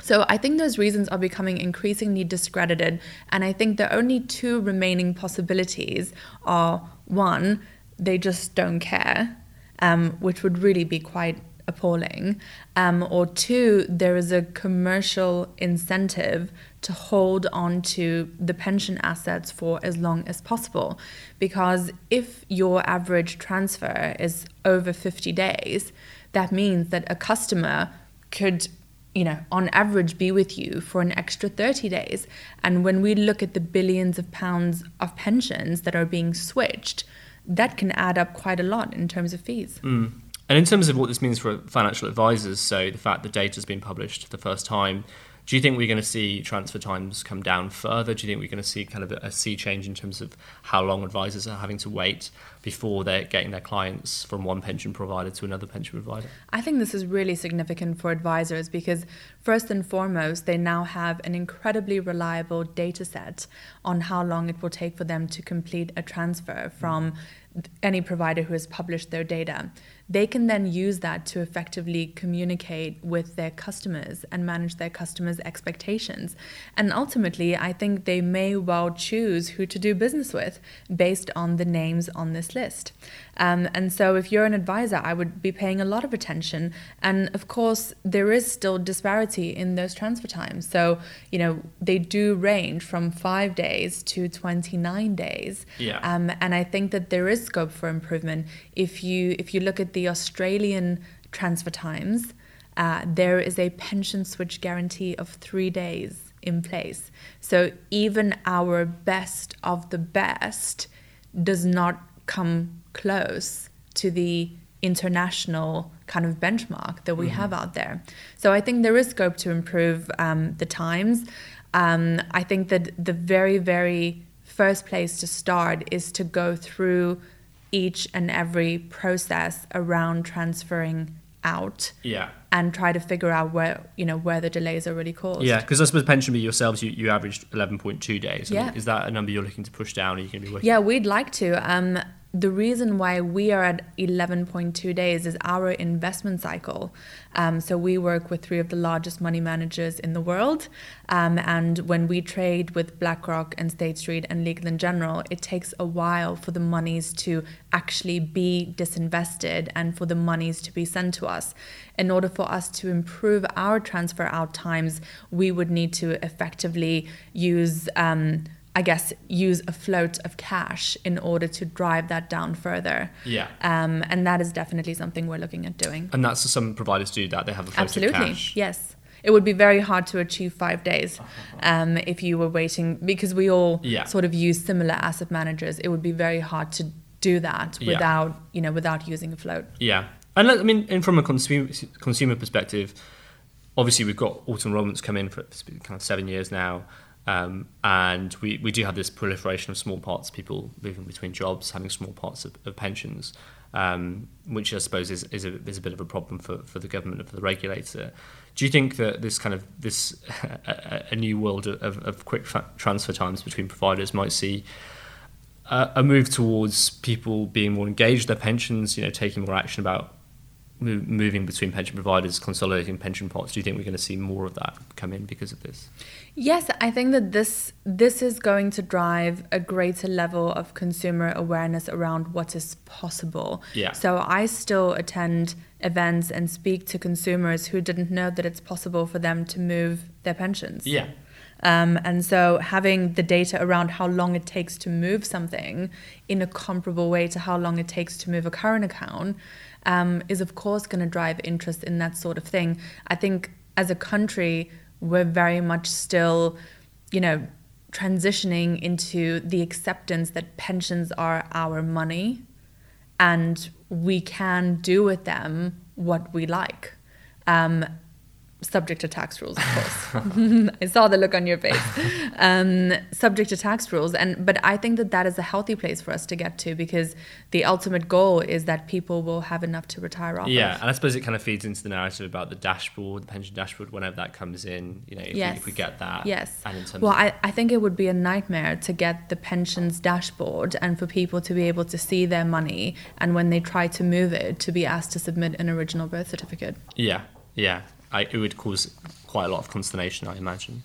So 0.00 0.24
I 0.28 0.36
think 0.38 0.58
those 0.58 0.78
reasons 0.78 1.08
are 1.08 1.18
becoming 1.18 1.58
increasingly 1.58 2.24
discredited, 2.24 3.00
and 3.30 3.44
I 3.44 3.52
think 3.52 3.76
the 3.76 3.92
only 3.92 4.20
two 4.20 4.60
remaining 4.60 5.12
possibilities 5.12 6.12
are 6.44 6.88
one, 7.06 7.60
they 7.98 8.16
just 8.16 8.54
don't 8.54 8.80
care, 8.80 9.36
um, 9.80 10.12
which 10.20 10.42
would 10.42 10.58
really 10.58 10.84
be 10.84 11.00
quite 11.00 11.38
appalling, 11.66 12.40
um, 12.76 13.06
or 13.10 13.26
two, 13.26 13.86
there 13.88 14.16
is 14.16 14.32
a 14.32 14.42
commercial 14.42 15.48
incentive 15.58 16.52
to 16.82 16.92
hold 16.92 17.46
on 17.52 17.82
to 17.82 18.30
the 18.38 18.54
pension 18.54 18.98
assets 19.02 19.50
for 19.50 19.80
as 19.82 19.96
long 19.96 20.26
as 20.26 20.40
possible, 20.40 20.98
because 21.38 21.90
if 22.10 22.44
your 22.48 22.88
average 22.88 23.38
transfer 23.38 24.16
is 24.18 24.46
over 24.64 24.92
50 24.92 25.32
days, 25.32 25.92
that 26.32 26.52
means 26.52 26.88
that 26.90 27.04
a 27.08 27.14
customer 27.14 27.90
could 28.30 28.68
you 29.14 29.24
know, 29.24 29.38
on 29.50 29.68
average 29.70 30.16
be 30.18 30.30
with 30.30 30.56
you 30.56 30.80
for 30.80 31.00
an 31.00 31.16
extra 31.18 31.48
30 31.48 31.88
days. 31.88 32.26
And 32.62 32.84
when 32.84 33.02
we 33.02 33.14
look 33.14 33.42
at 33.42 33.54
the 33.54 33.60
billions 33.60 34.18
of 34.18 34.30
pounds 34.30 34.84
of 35.00 35.16
pensions 35.16 35.82
that 35.82 35.96
are 35.96 36.04
being 36.04 36.32
switched, 36.32 37.04
that 37.46 37.76
can 37.76 37.90
add 37.92 38.18
up 38.18 38.34
quite 38.34 38.60
a 38.60 38.62
lot 38.62 38.94
in 38.94 39.08
terms 39.08 39.32
of 39.32 39.40
fees. 39.40 39.80
Mm. 39.82 40.12
And 40.50 40.58
in 40.58 40.64
terms 40.64 40.88
of 40.88 40.96
what 40.96 41.06
this 41.06 41.22
means 41.22 41.38
for 41.38 41.58
financial 41.68 42.08
advisors, 42.08 42.58
so 42.58 42.90
the 42.90 42.98
fact 42.98 43.22
that 43.22 43.30
data 43.30 43.54
has 43.54 43.64
been 43.64 43.80
published 43.80 44.24
for 44.24 44.30
the 44.30 44.42
first 44.42 44.66
time, 44.66 45.04
do 45.46 45.54
you 45.54 45.62
think 45.62 45.76
we're 45.76 45.86
going 45.86 45.96
to 45.96 46.02
see 46.02 46.42
transfer 46.42 46.80
times 46.80 47.22
come 47.22 47.40
down 47.40 47.70
further? 47.70 48.14
Do 48.14 48.26
you 48.26 48.32
think 48.32 48.40
we're 48.40 48.50
going 48.50 48.60
to 48.60 48.68
see 48.68 48.84
kind 48.84 49.04
of 49.04 49.12
a 49.12 49.30
sea 49.30 49.54
change 49.54 49.86
in 49.86 49.94
terms 49.94 50.20
of 50.20 50.36
how 50.62 50.82
long 50.82 51.04
advisors 51.04 51.46
are 51.46 51.58
having 51.58 51.78
to 51.78 51.88
wait 51.88 52.32
before 52.62 53.04
they're 53.04 53.24
getting 53.24 53.50
their 53.50 53.60
clients 53.60 54.24
from 54.24 54.44
one 54.44 54.60
pension 54.60 54.92
provider 54.92 55.30
to 55.30 55.44
another 55.44 55.66
pension 55.66 56.02
provider? 56.02 56.28
I 56.50 56.60
think 56.60 56.78
this 56.78 56.94
is 56.94 57.06
really 57.06 57.34
significant 57.34 57.98
for 58.00 58.10
advisors 58.10 58.68
because, 58.68 59.06
first 59.40 59.70
and 59.70 59.86
foremost, 59.86 60.46
they 60.46 60.58
now 60.58 60.84
have 60.84 61.20
an 61.24 61.34
incredibly 61.34 62.00
reliable 62.00 62.64
data 62.64 63.04
set 63.04 63.46
on 63.84 64.02
how 64.02 64.22
long 64.22 64.48
it 64.48 64.60
will 64.62 64.70
take 64.70 64.96
for 64.96 65.04
them 65.04 65.26
to 65.28 65.42
complete 65.42 65.92
a 65.96 66.02
transfer 66.02 66.70
from 66.78 67.14
any 67.82 68.00
provider 68.00 68.42
who 68.42 68.52
has 68.52 68.66
published 68.66 69.10
their 69.10 69.24
data 69.24 69.70
they 70.10 70.26
can 70.26 70.48
then 70.48 70.66
use 70.66 70.98
that 70.98 71.24
to 71.24 71.40
effectively 71.40 72.08
communicate 72.08 72.98
with 73.04 73.36
their 73.36 73.52
customers 73.52 74.24
and 74.32 74.44
manage 74.44 74.74
their 74.74 74.90
customers' 74.90 75.38
expectations. 75.44 76.34
And 76.76 76.92
ultimately, 76.92 77.56
I 77.56 77.72
think 77.72 78.06
they 78.06 78.20
may 78.20 78.56
well 78.56 78.90
choose 78.90 79.50
who 79.50 79.66
to 79.66 79.78
do 79.78 79.94
business 79.94 80.32
with 80.32 80.58
based 80.94 81.30
on 81.36 81.56
the 81.56 81.64
names 81.64 82.08
on 82.08 82.32
this 82.32 82.49
list. 82.54 82.92
Um, 83.36 83.68
and 83.74 83.92
so, 83.92 84.16
if 84.16 84.30
you're 84.30 84.44
an 84.44 84.54
advisor, 84.54 85.00
I 85.02 85.14
would 85.14 85.42
be 85.42 85.52
paying 85.52 85.80
a 85.80 85.84
lot 85.84 86.04
of 86.04 86.12
attention. 86.12 86.72
And 87.02 87.30
of 87.34 87.48
course, 87.48 87.92
there 88.04 88.32
is 88.32 88.50
still 88.50 88.78
disparity 88.78 89.50
in 89.50 89.74
those 89.74 89.94
transfer 89.94 90.28
times. 90.28 90.68
So, 90.68 90.98
you 91.30 91.38
know, 91.38 91.62
they 91.80 91.98
do 91.98 92.34
range 92.34 92.82
from 92.82 93.10
five 93.10 93.54
days 93.54 94.02
to 94.04 94.28
29 94.28 95.14
days. 95.14 95.66
Yeah. 95.78 95.98
Um, 96.02 96.30
and 96.40 96.54
I 96.54 96.64
think 96.64 96.90
that 96.90 97.10
there 97.10 97.28
is 97.28 97.44
scope 97.44 97.70
for 97.70 97.88
improvement. 97.88 98.46
If 98.76 99.02
you 99.02 99.36
if 99.38 99.54
you 99.54 99.60
look 99.60 99.80
at 99.80 99.92
the 99.92 100.08
Australian 100.08 101.00
transfer 101.32 101.70
times, 101.70 102.34
uh, 102.76 103.02
there 103.06 103.40
is 103.40 103.58
a 103.58 103.70
pension 103.70 104.24
switch 104.24 104.60
guarantee 104.60 105.14
of 105.16 105.28
three 105.28 105.70
days 105.70 106.32
in 106.42 106.62
place. 106.62 107.10
So 107.40 107.72
even 107.90 108.34
our 108.46 108.84
best 108.84 109.54
of 109.62 109.90
the 109.90 109.98
best 109.98 110.88
does 111.42 111.64
not 111.64 112.00
come 112.34 112.52
close 112.92 113.68
to 113.94 114.10
the 114.10 114.50
international 114.82 115.90
kind 116.06 116.24
of 116.24 116.34
benchmark 116.46 117.04
that 117.04 117.16
we 117.16 117.26
mm-hmm. 117.26 117.40
have 117.40 117.52
out 117.60 117.74
there. 117.74 117.94
So 118.36 118.46
I 118.58 118.60
think 118.60 118.82
there 118.82 118.96
is 118.96 119.08
scope 119.10 119.36
to 119.44 119.50
improve 119.50 120.00
um, 120.18 120.54
the 120.58 120.66
times. 120.66 121.18
Um, 121.74 122.20
I 122.40 122.42
think 122.44 122.68
that 122.68 122.84
the 123.08 123.12
very, 123.12 123.58
very 123.58 124.22
first 124.42 124.86
place 124.86 125.18
to 125.20 125.26
start 125.26 125.78
is 125.90 126.12
to 126.12 126.24
go 126.24 126.56
through 126.56 127.20
each 127.72 128.08
and 128.14 128.30
every 128.30 128.78
process 128.78 129.66
around 129.74 130.24
transferring 130.24 131.16
out. 131.42 131.92
Yeah. 132.02 132.28
And 132.52 132.74
try 132.74 132.92
to 132.92 133.00
figure 133.00 133.30
out 133.30 133.52
where 133.52 133.74
you 133.96 134.04
know 134.04 134.18
where 134.26 134.40
the 134.40 134.50
delays 134.50 134.86
are 134.88 134.94
really 135.00 135.12
caused. 135.12 135.42
Yeah, 135.42 135.60
because 135.60 135.80
I 135.80 135.84
suppose 135.84 136.02
PensionBee 136.02 136.42
yourselves, 136.42 136.82
you, 136.82 136.90
you 136.90 137.08
averaged 137.08 137.44
eleven 137.54 137.78
point 137.78 138.02
two 138.02 138.18
days. 138.18 138.50
Yeah. 138.50 138.74
Is 138.74 138.84
that 138.86 139.06
a 139.06 139.10
number 139.10 139.30
you're 139.30 139.44
looking 139.44 139.62
to 139.62 139.70
push 139.70 139.92
down? 139.94 140.16
Are 140.16 140.22
you 140.24 140.28
going 140.28 140.42
to 140.42 140.48
be 140.48 140.52
working? 140.52 140.66
Yeah, 140.66 140.80
we'd 140.80 141.06
like 141.06 141.30
to. 141.42 141.48
Um, 141.72 141.98
the 142.32 142.50
reason 142.50 142.96
why 142.96 143.20
we 143.20 143.50
are 143.50 143.64
at 143.64 143.96
11.2 143.96 144.94
days 144.94 145.26
is 145.26 145.36
our 145.42 145.72
investment 145.72 146.40
cycle. 146.40 146.94
Um, 147.34 147.60
so 147.60 147.76
we 147.76 147.98
work 147.98 148.30
with 148.30 148.42
three 148.42 148.60
of 148.60 148.68
the 148.68 148.76
largest 148.76 149.20
money 149.20 149.40
managers 149.40 149.98
in 149.98 150.12
the 150.12 150.20
world. 150.20 150.68
Um, 151.08 151.40
and 151.40 151.80
when 151.80 152.06
we 152.06 152.22
trade 152.22 152.70
with 152.76 153.00
BlackRock 153.00 153.56
and 153.58 153.72
State 153.72 153.98
Street 153.98 154.26
and 154.30 154.44
Legal 154.44 154.70
& 154.70 154.76
General, 154.76 155.24
it 155.28 155.42
takes 155.42 155.74
a 155.80 155.84
while 155.84 156.36
for 156.36 156.52
the 156.52 156.60
monies 156.60 157.12
to 157.14 157.42
actually 157.72 158.20
be 158.20 158.74
disinvested 158.76 159.68
and 159.74 159.98
for 159.98 160.06
the 160.06 160.14
monies 160.14 160.62
to 160.62 160.72
be 160.72 160.84
sent 160.84 161.14
to 161.14 161.26
us. 161.26 161.52
In 161.98 162.12
order 162.12 162.28
for 162.28 162.50
us 162.50 162.68
to 162.70 162.90
improve 162.90 163.44
our 163.56 163.80
transfer 163.80 164.28
out 164.30 164.54
times, 164.54 165.00
we 165.32 165.50
would 165.50 165.70
need 165.70 165.92
to 165.94 166.24
effectively 166.24 167.08
use 167.32 167.88
um, 167.96 168.44
I 168.76 168.82
guess, 168.82 169.12
use 169.28 169.62
a 169.66 169.72
float 169.72 170.18
of 170.24 170.36
cash 170.36 170.96
in 171.04 171.18
order 171.18 171.48
to 171.48 171.64
drive 171.64 172.08
that 172.08 172.30
down 172.30 172.54
further. 172.54 173.10
Yeah. 173.24 173.48
Um, 173.62 174.04
and 174.08 174.26
that 174.26 174.40
is 174.40 174.52
definitely 174.52 174.94
something 174.94 175.26
we're 175.26 175.38
looking 175.38 175.66
at 175.66 175.76
doing. 175.76 176.08
And 176.12 176.24
that's 176.24 176.48
some 176.48 176.74
providers 176.74 177.10
do 177.10 177.26
that. 177.28 177.46
They 177.46 177.52
have 177.52 177.68
a 177.68 177.70
float 177.72 177.84
Absolutely. 177.84 178.20
of 178.20 178.26
cash. 178.26 178.56
Yes. 178.56 178.96
It 179.22 179.32
would 179.32 179.44
be 179.44 179.52
very 179.52 179.80
hard 179.80 180.06
to 180.08 180.18
achieve 180.18 180.54
five 180.54 180.82
days 180.84 181.20
um, 181.62 181.98
if 181.98 182.22
you 182.22 182.38
were 182.38 182.48
waiting 182.48 182.96
because 182.96 183.34
we 183.34 183.50
all 183.50 183.80
yeah. 183.82 184.04
sort 184.04 184.24
of 184.24 184.32
use 184.32 184.64
similar 184.64 184.94
asset 184.94 185.30
managers. 185.30 185.78
It 185.78 185.88
would 185.88 186.02
be 186.02 186.12
very 186.12 186.40
hard 186.40 186.72
to 186.72 186.90
do 187.20 187.40
that 187.40 187.78
without 187.84 188.28
yeah. 188.28 188.34
you 188.52 188.60
know 188.60 188.72
without 188.72 189.06
using 189.06 189.32
a 189.32 189.36
float. 189.36 189.64
Yeah, 189.78 190.06
and 190.36 190.50
I 190.50 190.62
mean, 190.62 190.86
and 190.88 191.04
from 191.04 191.18
a 191.18 191.22
consumer 191.22 191.68
consumer 192.00 192.36
perspective, 192.36 192.94
obviously 193.76 194.04
we've 194.04 194.16
got 194.16 194.40
auto 194.46 194.68
enrollments 194.68 195.02
come 195.02 195.16
in 195.16 195.28
for 195.28 195.42
kind 195.42 195.96
of 195.96 196.02
seven 196.02 196.28
years 196.28 196.50
now. 196.50 196.84
Um, 197.26 197.68
and 197.84 198.34
we, 198.40 198.58
we 198.62 198.72
do 198.72 198.84
have 198.84 198.94
this 198.94 199.10
proliferation 199.10 199.70
of 199.70 199.78
small 199.78 199.98
parts, 199.98 200.30
people 200.30 200.70
moving 200.82 201.04
between 201.04 201.32
jobs, 201.32 201.70
having 201.70 201.90
small 201.90 202.12
parts 202.12 202.44
of, 202.44 202.54
of 202.64 202.76
pensions, 202.76 203.32
um, 203.74 204.28
which 204.46 204.74
I 204.74 204.78
suppose 204.78 205.10
is, 205.10 205.24
is, 205.24 205.44
a, 205.44 205.54
is 205.68 205.78
a 205.78 205.80
bit 205.80 205.92
of 205.92 206.00
a 206.00 206.04
problem 206.04 206.38
for, 206.38 206.58
for 206.58 206.78
the 206.78 206.88
government 206.88 207.20
and 207.20 207.28
for 207.28 207.36
the 207.36 207.42
regulator. 207.42 208.12
Do 208.54 208.64
you 208.64 208.70
think 208.70 208.96
that 208.96 209.22
this 209.22 209.38
kind 209.38 209.54
of 209.54 209.64
this 209.78 210.22
a, 210.66 211.04
a 211.10 211.16
new 211.16 211.38
world 211.38 211.66
of, 211.66 211.98
of 212.04 212.24
quick 212.24 212.46
transfer 212.76 213.12
times 213.12 213.42
between 213.42 213.68
providers 213.68 214.12
might 214.12 214.32
see 214.32 214.64
a, 215.66 215.90
a 215.96 216.02
move 216.02 216.30
towards 216.30 216.90
people 216.90 217.46
being 217.46 217.72
more 217.72 217.86
engaged 217.86 218.28
their 218.28 218.36
pensions, 218.36 218.96
you 218.96 219.04
know, 219.04 219.10
taking 219.10 219.44
more 219.44 219.54
action 219.54 219.80
about 219.80 220.14
moving 220.80 221.46
between 221.46 221.72
pension 221.72 221.94
providers, 221.94 222.38
consolidating 222.38 222.96
pension 222.96 223.28
pots. 223.28 223.52
Do 223.52 223.60
you 223.60 223.64
think 223.64 223.76
we're 223.76 223.84
going 223.84 223.92
to 223.92 223.98
see 223.98 224.16
more 224.16 224.46
of 224.46 224.54
that 224.54 224.76
come 224.96 225.12
in 225.12 225.26
because 225.26 225.52
of 225.52 225.62
this? 225.62 225.88
Yes, 226.34 226.70
I 226.80 226.90
think 226.90 227.12
that 227.12 227.32
this 227.32 227.72
this 227.84 228.22
is 228.22 228.38
going 228.38 228.70
to 228.70 228.82
drive 228.82 229.44
a 229.52 229.60
greater 229.60 230.08
level 230.08 230.52
of 230.52 230.74
consumer 230.74 231.32
awareness 231.36 231.88
around 231.88 232.28
what 232.28 232.56
is 232.56 232.76
possible. 232.86 233.62
Yeah. 233.74 233.92
So 233.92 234.24
I 234.26 234.46
still 234.46 234.92
attend 234.94 235.54
events 235.80 236.30
and 236.30 236.50
speak 236.50 236.86
to 236.86 236.98
consumers 236.98 237.66
who 237.66 237.80
didn't 237.80 238.10
know 238.10 238.30
that 238.30 238.46
it's 238.46 238.60
possible 238.60 239.06
for 239.06 239.18
them 239.18 239.44
to 239.46 239.60
move 239.60 240.08
their 240.22 240.34
pensions. 240.34 240.86
Yeah. 240.86 241.06
Um, 241.62 241.98
and 242.04 242.24
so 242.24 242.58
having 242.58 243.14
the 243.14 243.22
data 243.22 243.62
around 243.62 243.90
how 243.90 244.06
long 244.06 244.34
it 244.34 244.46
takes 244.46 244.78
to 244.78 244.88
move 244.88 245.24
something 245.24 245.90
in 246.28 246.40
a 246.40 246.46
comparable 246.46 247.10
way 247.10 247.28
to 247.28 247.38
how 247.38 247.58
long 247.58 247.78
it 247.78 247.88
takes 247.88 248.16
to 248.18 248.30
move 248.30 248.46
a 248.46 248.50
current 248.50 248.84
account 248.84 249.36
um, 249.86 250.22
is 250.28 250.40
of 250.40 250.54
course 250.54 250.86
going 250.86 251.00
to 251.00 251.10
drive 251.10 251.40
interest 251.44 251.84
in 251.84 251.98
that 251.98 252.16
sort 252.16 252.38
of 252.38 252.44
thing. 252.44 252.78
I 253.06 253.14
think 253.14 253.50
as 253.76 253.90
a 253.90 253.94
country, 253.94 254.70
we're 255.00 255.24
very 255.24 255.60
much 255.60 255.86
still, 255.86 256.56
you 257.10 257.20
know, 257.20 257.46
transitioning 257.92 258.80
into 258.80 259.40
the 259.40 259.62
acceptance 259.62 260.30
that 260.30 260.56
pensions 260.56 261.10
are 261.12 261.46
our 261.52 261.82
money 261.82 262.42
and 263.18 263.70
we 263.88 264.20
can 264.20 264.76
do 264.76 265.02
with 265.02 265.24
them 265.24 265.80
what 265.96 266.32
we 266.32 266.46
like. 266.46 266.94
Um, 267.46 267.84
subject 268.62 269.00
to 269.00 269.08
tax 269.08 269.40
rules, 269.40 269.56
of 269.58 269.64
course. 269.64 270.70
I 270.82 270.86
saw 270.86 271.08
the 271.08 271.16
look 271.16 271.34
on 271.34 271.46
your 271.46 271.58
face. 271.58 271.76
Um, 272.36 272.92
subject 273.12 273.50
to 273.50 273.56
tax 273.56 273.92
rules, 273.92 274.14
and 274.14 274.46
but 274.46 274.58
I 274.64 274.78
think 274.78 274.96
that 274.96 275.10
that 275.10 275.26
is 275.26 275.38
a 275.38 275.42
healthy 275.42 275.74
place 275.76 276.00
for 276.00 276.10
us 276.12 276.24
to 276.26 276.36
get 276.36 276.56
to 276.58 276.74
because 276.74 277.14
the 277.50 277.66
ultimate 277.66 278.08
goal 278.08 278.40
is 278.40 278.64
that 278.64 278.86
people 278.86 279.22
will 279.22 279.42
have 279.42 279.62
enough 279.62 279.86
to 279.88 280.00
retire 280.00 280.40
off. 280.40 280.48
Yeah, 280.48 280.74
of. 280.76 280.80
and 280.80 280.90
I 280.90 280.92
suppose 280.92 281.14
it 281.16 281.20
kind 281.20 281.36
of 281.36 281.42
feeds 281.42 281.66
into 281.66 281.82
the 281.82 281.90
narrative 281.90 282.24
about 282.24 282.48
the 282.48 282.54
dashboard, 282.56 283.24
the 283.24 283.26
pension 283.26 283.54
dashboard, 283.54 283.90
whenever 283.90 284.16
that 284.16 284.32
comes 284.32 284.64
in. 284.64 285.02
You 285.06 285.16
know, 285.16 285.22
if, 285.22 285.34
Yes. 285.36 285.52
we, 285.54 285.58
if 285.58 285.66
we 285.66 285.72
get 285.72 285.98
that. 285.98 286.24
Yes. 286.24 286.62
And 286.64 286.78
in 286.78 286.84
terms 286.84 287.02
Well, 287.02 287.12
I, 287.12 287.34
I 287.42 287.50
think 287.50 287.72
it 287.72 287.78
would 287.82 287.96
be 287.96 288.08
a 288.08 288.14
nightmare 288.14 288.76
to 288.76 288.92
get 288.92 289.28
the 289.28 289.36
pensions 289.36 290.00
dashboard 290.00 290.76
and 290.80 290.98
for 290.98 291.06
people 291.06 291.40
to 291.42 291.52
be 291.52 291.64
able 291.68 291.84
to 291.84 291.98
see 291.98 292.24
their 292.26 292.44
money 292.44 292.94
and 293.18 293.34
when 293.34 293.50
they 293.50 293.60
try 293.60 293.86
to 293.88 294.02
move 294.04 294.32
it 294.32 294.58
to 294.60 294.72
be 294.72 294.86
asked 294.86 295.12
to 295.12 295.18
submit 295.18 295.56
an 295.58 295.68
original 295.68 296.06
birth 296.06 296.28
certificate. 296.30 296.76
yeah, 296.96 297.22
yeah, 297.54 297.82
I, 298.12 298.22
it 298.22 298.36
would 298.36 298.56
cause 298.56 298.94
quite 299.26 299.44
a 299.46 299.48
lot 299.48 299.58
of 299.60 299.68
consternation, 299.68 300.28
I 300.28 300.36
imagine. 300.36 300.82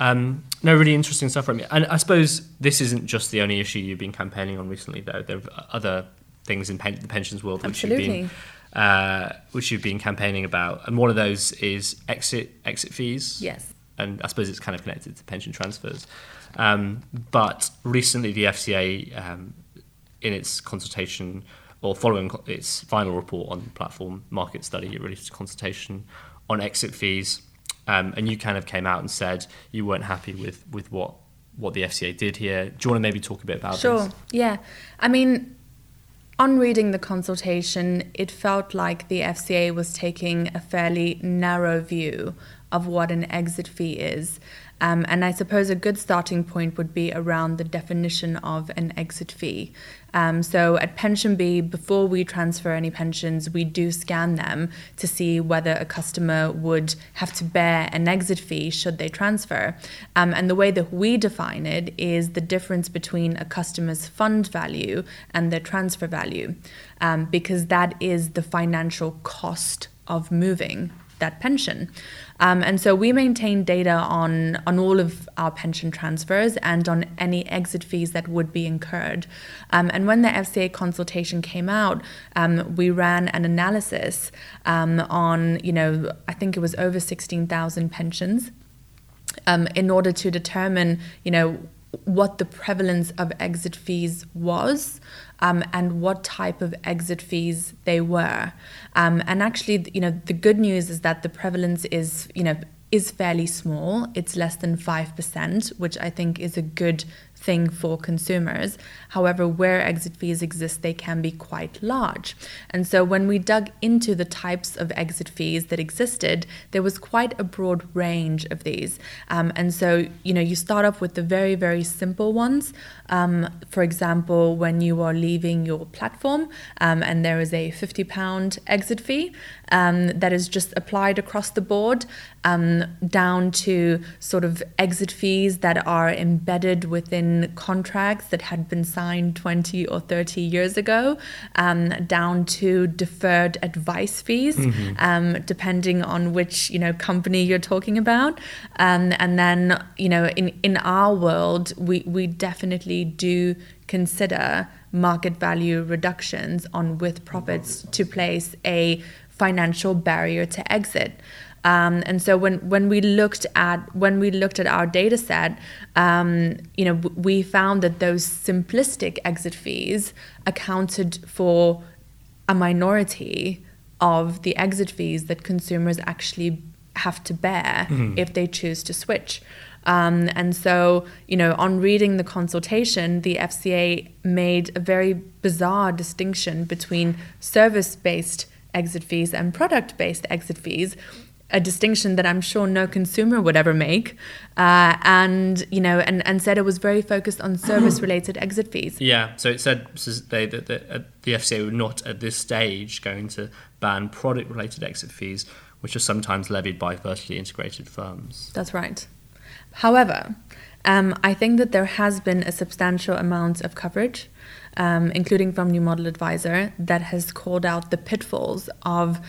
Um, 0.00 0.44
no, 0.62 0.76
really 0.76 0.94
interesting 0.94 1.28
stuff 1.28 1.44
from 1.46 1.56
me. 1.58 1.64
And 1.70 1.86
I 1.86 1.96
suppose 1.96 2.48
this 2.58 2.80
isn't 2.80 3.06
just 3.06 3.30
the 3.30 3.40
only 3.40 3.60
issue 3.60 3.78
you've 3.80 3.98
been 3.98 4.12
campaigning 4.12 4.58
on 4.58 4.68
recently, 4.68 5.00
though. 5.00 5.22
There 5.22 5.38
are 5.38 5.66
other 5.72 6.06
things 6.44 6.70
in 6.70 6.78
pen- 6.78 6.98
the 7.00 7.08
pensions 7.08 7.42
world 7.44 7.66
which 7.66 7.82
you've 7.82 7.96
been 7.96 8.30
uh, 8.72 9.32
which 9.52 9.70
you've 9.70 9.82
been 9.82 9.98
campaigning 9.98 10.44
about, 10.44 10.86
and 10.86 10.96
one 10.96 11.10
of 11.10 11.16
those 11.16 11.52
is 11.52 11.96
exit 12.08 12.50
exit 12.64 12.92
fees. 12.92 13.40
Yes. 13.40 13.72
and 13.96 14.20
I 14.22 14.28
suppose 14.28 14.48
it's 14.48 14.60
kind 14.60 14.76
of 14.76 14.82
connected 14.82 15.16
to 15.16 15.24
pension 15.24 15.52
transfers. 15.52 16.06
Um, 16.56 17.02
but 17.30 17.70
recently, 17.82 18.32
the 18.32 18.44
FCA, 18.44 19.28
um, 19.28 19.54
in 20.22 20.32
its 20.32 20.60
consultation 20.60 21.44
or 21.80 21.94
following 21.94 22.30
its 22.46 22.82
final 22.84 23.14
report 23.14 23.50
on 23.50 23.60
platform 23.74 24.24
market 24.30 24.64
study, 24.64 24.94
it 24.94 25.02
released 25.02 25.28
a 25.28 25.32
consultation 25.32 26.04
on 26.48 26.60
exit 26.60 26.94
fees, 26.94 27.42
um, 27.86 28.14
and 28.16 28.28
you 28.28 28.36
kind 28.36 28.56
of 28.58 28.66
came 28.66 28.86
out 28.86 29.00
and 29.00 29.10
said 29.10 29.46
you 29.70 29.84
weren't 29.86 30.04
happy 30.04 30.34
with 30.34 30.64
with 30.70 30.90
what 30.92 31.14
what 31.56 31.74
the 31.74 31.82
FCA 31.82 32.16
did 32.16 32.36
here. 32.36 32.66
Do 32.66 32.76
you 32.84 32.90
want 32.90 32.98
to 32.98 33.00
maybe 33.00 33.18
talk 33.20 33.42
a 33.42 33.46
bit 33.46 33.56
about 33.56 33.76
Sure. 33.76 34.04
this? 34.04 34.14
Yeah. 34.30 34.58
I 35.00 35.08
mean, 35.08 35.56
on 36.38 36.58
reading 36.58 36.92
the 36.92 37.00
consultation, 37.00 38.10
it 38.14 38.30
felt 38.30 38.74
like 38.74 39.08
the 39.08 39.20
FCA 39.22 39.74
was 39.74 39.92
taking 39.92 40.50
a 40.54 40.60
fairly 40.60 41.18
narrow 41.22 41.80
view 41.80 42.34
of 42.70 42.86
what 42.86 43.10
an 43.10 43.30
exit 43.32 43.66
fee 43.66 43.94
is. 43.94 44.38
Um, 44.80 45.04
and 45.08 45.24
I 45.24 45.32
suppose 45.32 45.70
a 45.70 45.74
good 45.74 45.98
starting 45.98 46.44
point 46.44 46.76
would 46.76 46.94
be 46.94 47.12
around 47.12 47.58
the 47.58 47.64
definition 47.64 48.36
of 48.36 48.70
an 48.76 48.92
exit 48.96 49.32
fee. 49.32 49.72
Um, 50.14 50.42
so 50.42 50.76
at 50.78 50.96
PensionBee, 50.96 51.70
before 51.70 52.06
we 52.06 52.24
transfer 52.24 52.72
any 52.72 52.90
pensions, 52.90 53.50
we 53.50 53.64
do 53.64 53.92
scan 53.92 54.36
them 54.36 54.70
to 54.96 55.06
see 55.06 55.40
whether 55.40 55.72
a 55.72 55.84
customer 55.84 56.50
would 56.50 56.94
have 57.14 57.32
to 57.34 57.44
bear 57.44 57.88
an 57.92 58.08
exit 58.08 58.38
fee 58.38 58.70
should 58.70 58.98
they 58.98 59.08
transfer. 59.08 59.76
Um, 60.16 60.32
and 60.32 60.48
the 60.48 60.54
way 60.54 60.70
that 60.70 60.92
we 60.92 61.16
define 61.16 61.66
it 61.66 61.92
is 61.98 62.30
the 62.30 62.40
difference 62.40 62.88
between 62.88 63.36
a 63.36 63.44
customer's 63.44 64.06
fund 64.06 64.48
value 64.48 65.04
and 65.32 65.52
their 65.52 65.60
transfer 65.60 66.06
value, 66.06 66.54
um, 67.00 67.26
because 67.26 67.66
that 67.66 67.94
is 68.00 68.30
the 68.30 68.42
financial 68.42 69.12
cost 69.22 69.88
of 70.06 70.32
moving 70.32 70.90
that 71.18 71.40
pension. 71.40 71.90
Um, 72.40 72.62
and 72.62 72.80
so 72.80 72.94
we 72.94 73.12
maintain 73.12 73.64
data 73.64 73.90
on, 73.90 74.62
on 74.66 74.78
all 74.78 75.00
of 75.00 75.28
our 75.36 75.50
pension 75.50 75.90
transfers 75.90 76.56
and 76.58 76.88
on 76.88 77.06
any 77.18 77.46
exit 77.48 77.82
fees 77.82 78.12
that 78.12 78.28
would 78.28 78.52
be 78.52 78.66
incurred. 78.66 79.26
Um, 79.70 79.90
and 79.92 80.06
when 80.06 80.22
the 80.22 80.28
FCA 80.28 80.72
consultation 80.72 81.42
came 81.42 81.68
out, 81.68 82.02
um, 82.36 82.76
we 82.76 82.90
ran 82.90 83.28
an 83.28 83.44
analysis 83.44 84.30
um, 84.66 85.00
on, 85.00 85.58
you 85.64 85.72
know, 85.72 86.12
I 86.28 86.34
think 86.34 86.56
it 86.56 86.60
was 86.60 86.74
over 86.76 87.00
16,000 87.00 87.90
pensions 87.90 88.52
um, 89.46 89.66
in 89.74 89.90
order 89.90 90.12
to 90.12 90.30
determine, 90.30 91.00
you 91.24 91.30
know, 91.30 91.58
what 92.04 92.38
the 92.38 92.44
prevalence 92.44 93.12
of 93.12 93.32
exit 93.40 93.74
fees 93.74 94.26
was 94.34 95.00
um, 95.40 95.62
and 95.72 96.00
what 96.00 96.24
type 96.24 96.60
of 96.62 96.74
exit 96.84 97.22
fees 97.22 97.74
they 97.84 98.00
were. 98.00 98.52
Um, 98.94 99.22
and 99.26 99.42
actually, 99.42 99.86
you 99.94 100.00
know, 100.00 100.20
the 100.26 100.32
good 100.32 100.58
news 100.58 100.90
is 100.90 101.00
that 101.02 101.22
the 101.22 101.28
prevalence 101.28 101.84
is, 101.86 102.28
you 102.34 102.44
know, 102.44 102.56
is 102.90 103.10
fairly 103.10 103.46
small. 103.46 104.06
It's 104.14 104.34
less 104.34 104.56
than 104.56 104.76
5%, 104.76 105.78
which 105.78 105.98
I 105.98 106.10
think 106.10 106.38
is 106.40 106.56
a 106.56 106.62
good 106.62 107.04
thing 107.38 107.70
for 107.70 107.96
consumers. 107.96 108.76
However, 109.10 109.46
where 109.46 109.80
exit 109.80 110.16
fees 110.16 110.42
exist, 110.42 110.82
they 110.82 110.92
can 110.92 111.22
be 111.22 111.30
quite 111.30 111.82
large. 111.82 112.36
And 112.70 112.86
so 112.86 113.04
when 113.04 113.26
we 113.26 113.38
dug 113.38 113.70
into 113.80 114.14
the 114.14 114.24
types 114.24 114.76
of 114.76 114.92
exit 114.96 115.28
fees 115.28 115.66
that 115.66 115.80
existed, 115.80 116.46
there 116.72 116.82
was 116.82 116.98
quite 116.98 117.38
a 117.38 117.44
broad 117.44 117.88
range 117.94 118.44
of 118.46 118.64
these. 118.64 118.98
Um, 119.28 119.52
and 119.54 119.72
so, 119.72 120.06
you 120.22 120.34
know, 120.34 120.40
you 120.40 120.56
start 120.56 120.84
off 120.84 121.00
with 121.00 121.14
the 121.14 121.22
very, 121.22 121.54
very 121.54 121.84
simple 121.84 122.32
ones. 122.32 122.72
Um, 123.08 123.48
for 123.70 123.82
example, 123.82 124.56
when 124.56 124.80
you 124.80 125.00
are 125.00 125.14
leaving 125.14 125.64
your 125.64 125.86
platform 125.86 126.48
um, 126.80 127.02
and 127.02 127.24
there 127.24 127.40
is 127.40 127.54
a 127.54 127.70
£50 127.70 128.58
exit 128.66 129.00
fee 129.00 129.32
um, 129.70 130.08
that 130.08 130.32
is 130.32 130.48
just 130.48 130.72
applied 130.76 131.18
across 131.18 131.50
the 131.50 131.60
board, 131.60 132.04
um, 132.44 132.84
down 133.06 133.50
to 133.50 134.00
sort 134.18 134.44
of 134.44 134.62
exit 134.78 135.10
fees 135.10 135.58
that 135.58 135.86
are 135.86 136.10
embedded 136.10 136.84
within 136.84 137.27
contracts 137.54 138.26
that 138.28 138.42
had 138.42 138.68
been 138.68 138.84
signed 138.84 139.36
20 139.36 139.86
or 139.86 140.00
30 140.00 140.40
years 140.40 140.76
ago, 140.76 141.16
um, 141.56 141.88
down 142.06 142.44
to 142.44 142.86
deferred 142.86 143.58
advice 143.62 144.20
fees, 144.20 144.58
um, 144.98 145.40
depending 145.42 146.02
on 146.02 146.32
which 146.32 146.70
you 146.70 146.78
know 146.78 146.92
company 146.92 147.42
you're 147.42 147.66
talking 147.74 147.98
about, 147.98 148.38
um, 148.78 149.12
and 149.18 149.38
then 149.38 149.82
you 149.96 150.08
know 150.08 150.26
in 150.36 150.48
in 150.62 150.76
our 150.78 151.14
world 151.14 151.72
we 151.76 152.02
we 152.06 152.26
definitely 152.26 153.04
do 153.04 153.54
consider 153.86 154.68
market 154.92 155.36
value 155.36 155.82
reductions 155.82 156.66
on 156.72 156.98
with 156.98 157.24
profits 157.24 157.82
to 157.90 158.04
place 158.04 158.54
a 158.64 159.02
financial 159.38 159.94
barrier 159.94 160.44
to 160.44 160.72
exit. 160.72 161.12
Um, 161.64 162.02
and 162.06 162.22
so 162.22 162.36
when, 162.36 162.56
when 162.68 162.88
we 162.88 163.00
looked 163.00 163.44
at 163.54 163.94
when 163.94 164.20
we 164.20 164.30
looked 164.30 164.58
at 164.58 164.66
our 164.66 164.86
data 164.86 165.18
set, 165.18 165.58
um, 165.96 166.56
you 166.76 166.84
know, 166.84 166.94
we 167.16 167.42
found 167.42 167.82
that 167.82 167.98
those 167.98 168.26
simplistic 168.26 169.18
exit 169.24 169.54
fees 169.54 170.14
accounted 170.46 171.18
for 171.26 171.82
a 172.48 172.54
minority 172.54 173.64
of 174.00 174.42
the 174.42 174.56
exit 174.56 174.90
fees 174.90 175.26
that 175.26 175.42
consumers 175.42 175.98
actually 176.06 176.62
have 176.96 177.22
to 177.24 177.34
bear 177.34 177.86
if 178.16 178.34
they 178.34 178.46
choose 178.46 178.82
to 178.84 178.92
switch. 178.92 179.42
Um, 179.84 180.28
and 180.34 180.54
so, 180.54 181.06
you 181.26 181.36
know, 181.36 181.54
on 181.56 181.80
reading 181.80 182.16
the 182.16 182.24
consultation, 182.24 183.22
the 183.22 183.36
FCA 183.36 184.10
made 184.22 184.76
a 184.76 184.80
very 184.80 185.14
bizarre 185.14 185.92
distinction 185.92 186.64
between 186.64 187.16
service 187.40 187.96
based 187.96 188.46
exit 188.74 189.02
fees 189.02 189.32
and 189.32 189.54
product 189.54 189.96
based 189.96 190.26
exit 190.28 190.58
fees. 190.58 190.96
A 191.50 191.60
distinction 191.60 192.16
that 192.16 192.26
I'm 192.26 192.42
sure 192.42 192.66
no 192.66 192.86
consumer 192.86 193.40
would 193.40 193.56
ever 193.56 193.72
make, 193.72 194.16
uh, 194.56 194.96
and 195.02 195.66
you 195.70 195.80
know, 195.80 196.00
and, 196.00 196.26
and 196.26 196.42
said 196.42 196.58
it 196.58 196.64
was 196.64 196.76
very 196.76 197.00
focused 197.00 197.40
on 197.40 197.56
service-related 197.56 198.36
exit 198.36 198.70
fees. 198.70 199.00
Yeah, 199.00 199.34
so 199.36 199.50
it 199.50 199.60
said 199.60 199.86
they, 200.28 200.44
that 200.46 200.66
the, 200.66 200.94
uh, 200.94 200.98
the 201.22 201.32
FCA 201.32 201.64
were 201.64 201.70
not 201.70 202.06
at 202.06 202.20
this 202.20 202.36
stage 202.36 203.00
going 203.00 203.28
to 203.28 203.50
ban 203.80 204.10
product 204.10 204.50
related 204.50 204.84
exit 204.84 205.10
fees, 205.10 205.46
which 205.80 205.96
are 205.96 206.00
sometimes 206.00 206.50
levied 206.50 206.78
by 206.78 206.96
vertically 206.96 207.38
integrated 207.38 207.88
firms. 207.88 208.50
That's 208.52 208.74
right. 208.74 209.06
However, 209.72 210.36
um, 210.84 211.14
I 211.24 211.32
think 211.32 211.58
that 211.58 211.72
there 211.72 211.86
has 211.86 212.20
been 212.20 212.42
a 212.42 212.52
substantial 212.52 213.16
amount 213.16 213.62
of 213.62 213.74
coverage 213.74 214.28
um, 214.78 215.10
including 215.10 215.52
from 215.52 215.70
New 215.70 215.80
Model 215.80 216.06
Advisor, 216.06 216.72
that 216.78 217.02
has 217.02 217.32
called 217.32 217.66
out 217.66 217.90
the 217.90 217.98
pitfalls 217.98 218.70
of 218.82 219.20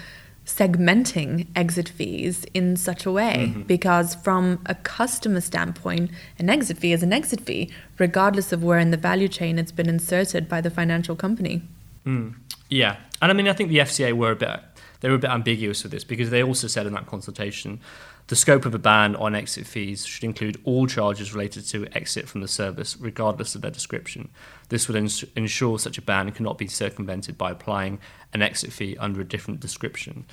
segmenting 0.50 1.46
exit 1.56 1.88
fees 1.88 2.44
in 2.56 2.76
such 2.76 3.06
a 3.06 3.12
way 3.12 3.50
mm-hmm. 3.50 3.62
because 3.64 4.16
from 4.16 4.60
a 4.66 4.74
customer 4.74 5.40
standpoint 5.40 6.10
an 6.40 6.50
exit 6.50 6.76
fee 6.76 6.92
is 6.92 7.04
an 7.04 7.14
exit 7.14 7.40
fee 7.42 7.70
regardless 8.00 8.52
of 8.52 8.64
where 8.64 8.80
in 8.80 8.90
the 8.90 8.98
value 8.98 9.28
chain 9.28 9.60
it's 9.60 9.72
been 9.72 9.88
inserted 9.88 10.50
by 10.50 10.60
the 10.60 10.72
financial 10.72 11.16
company 11.16 11.62
mm. 12.04 12.34
yeah 12.68 12.96
and 13.22 13.32
i 13.32 13.34
mean 13.34 13.48
i 13.48 13.54
think 13.54 13.70
the 13.70 13.78
fca 13.78 14.12
were 14.12 14.32
a 14.32 14.36
bit 14.36 14.60
they 15.02 15.10
were 15.10 15.16
a 15.16 15.20
bit 15.20 15.30
ambiguous 15.30 15.84
with 15.84 15.92
this 15.92 16.04
because 16.04 16.32
they 16.32 16.42
also 16.42 16.66
said 16.66 16.88
in 16.88 16.94
that 16.94 17.06
consultation 17.06 17.80
the 18.30 18.36
scope 18.36 18.66
of 18.66 18.76
a 18.76 18.80
ban 18.80 19.16
on 19.16 19.34
exit 19.34 19.66
fees 19.66 20.06
should 20.06 20.24
include 20.24 20.62
all 20.64 20.86
charges 20.86 21.34
related 21.34 21.66
to 21.66 21.88
exit 21.98 22.30
from 22.30 22.42
the 22.42 22.48
service, 22.48 22.96
regardless 23.00 23.56
of 23.56 23.64
their 23.64 23.72
description. 23.72 24.30
This 24.70 24.88
would 24.88 24.96
ins- 24.96 25.26
ensure 25.36 25.80
such 25.80 25.98
a 25.98 26.02
ban 26.04 26.32
cannot 26.32 26.60
be 26.60 26.68
circumvented 26.68 27.40
by 27.40 27.50
applying 27.50 28.00
an 28.32 28.44
exit 28.44 28.72
fee 28.72 28.96
under 29.00 29.20
a 29.20 29.26
different 29.26 29.60
description. 29.60 30.28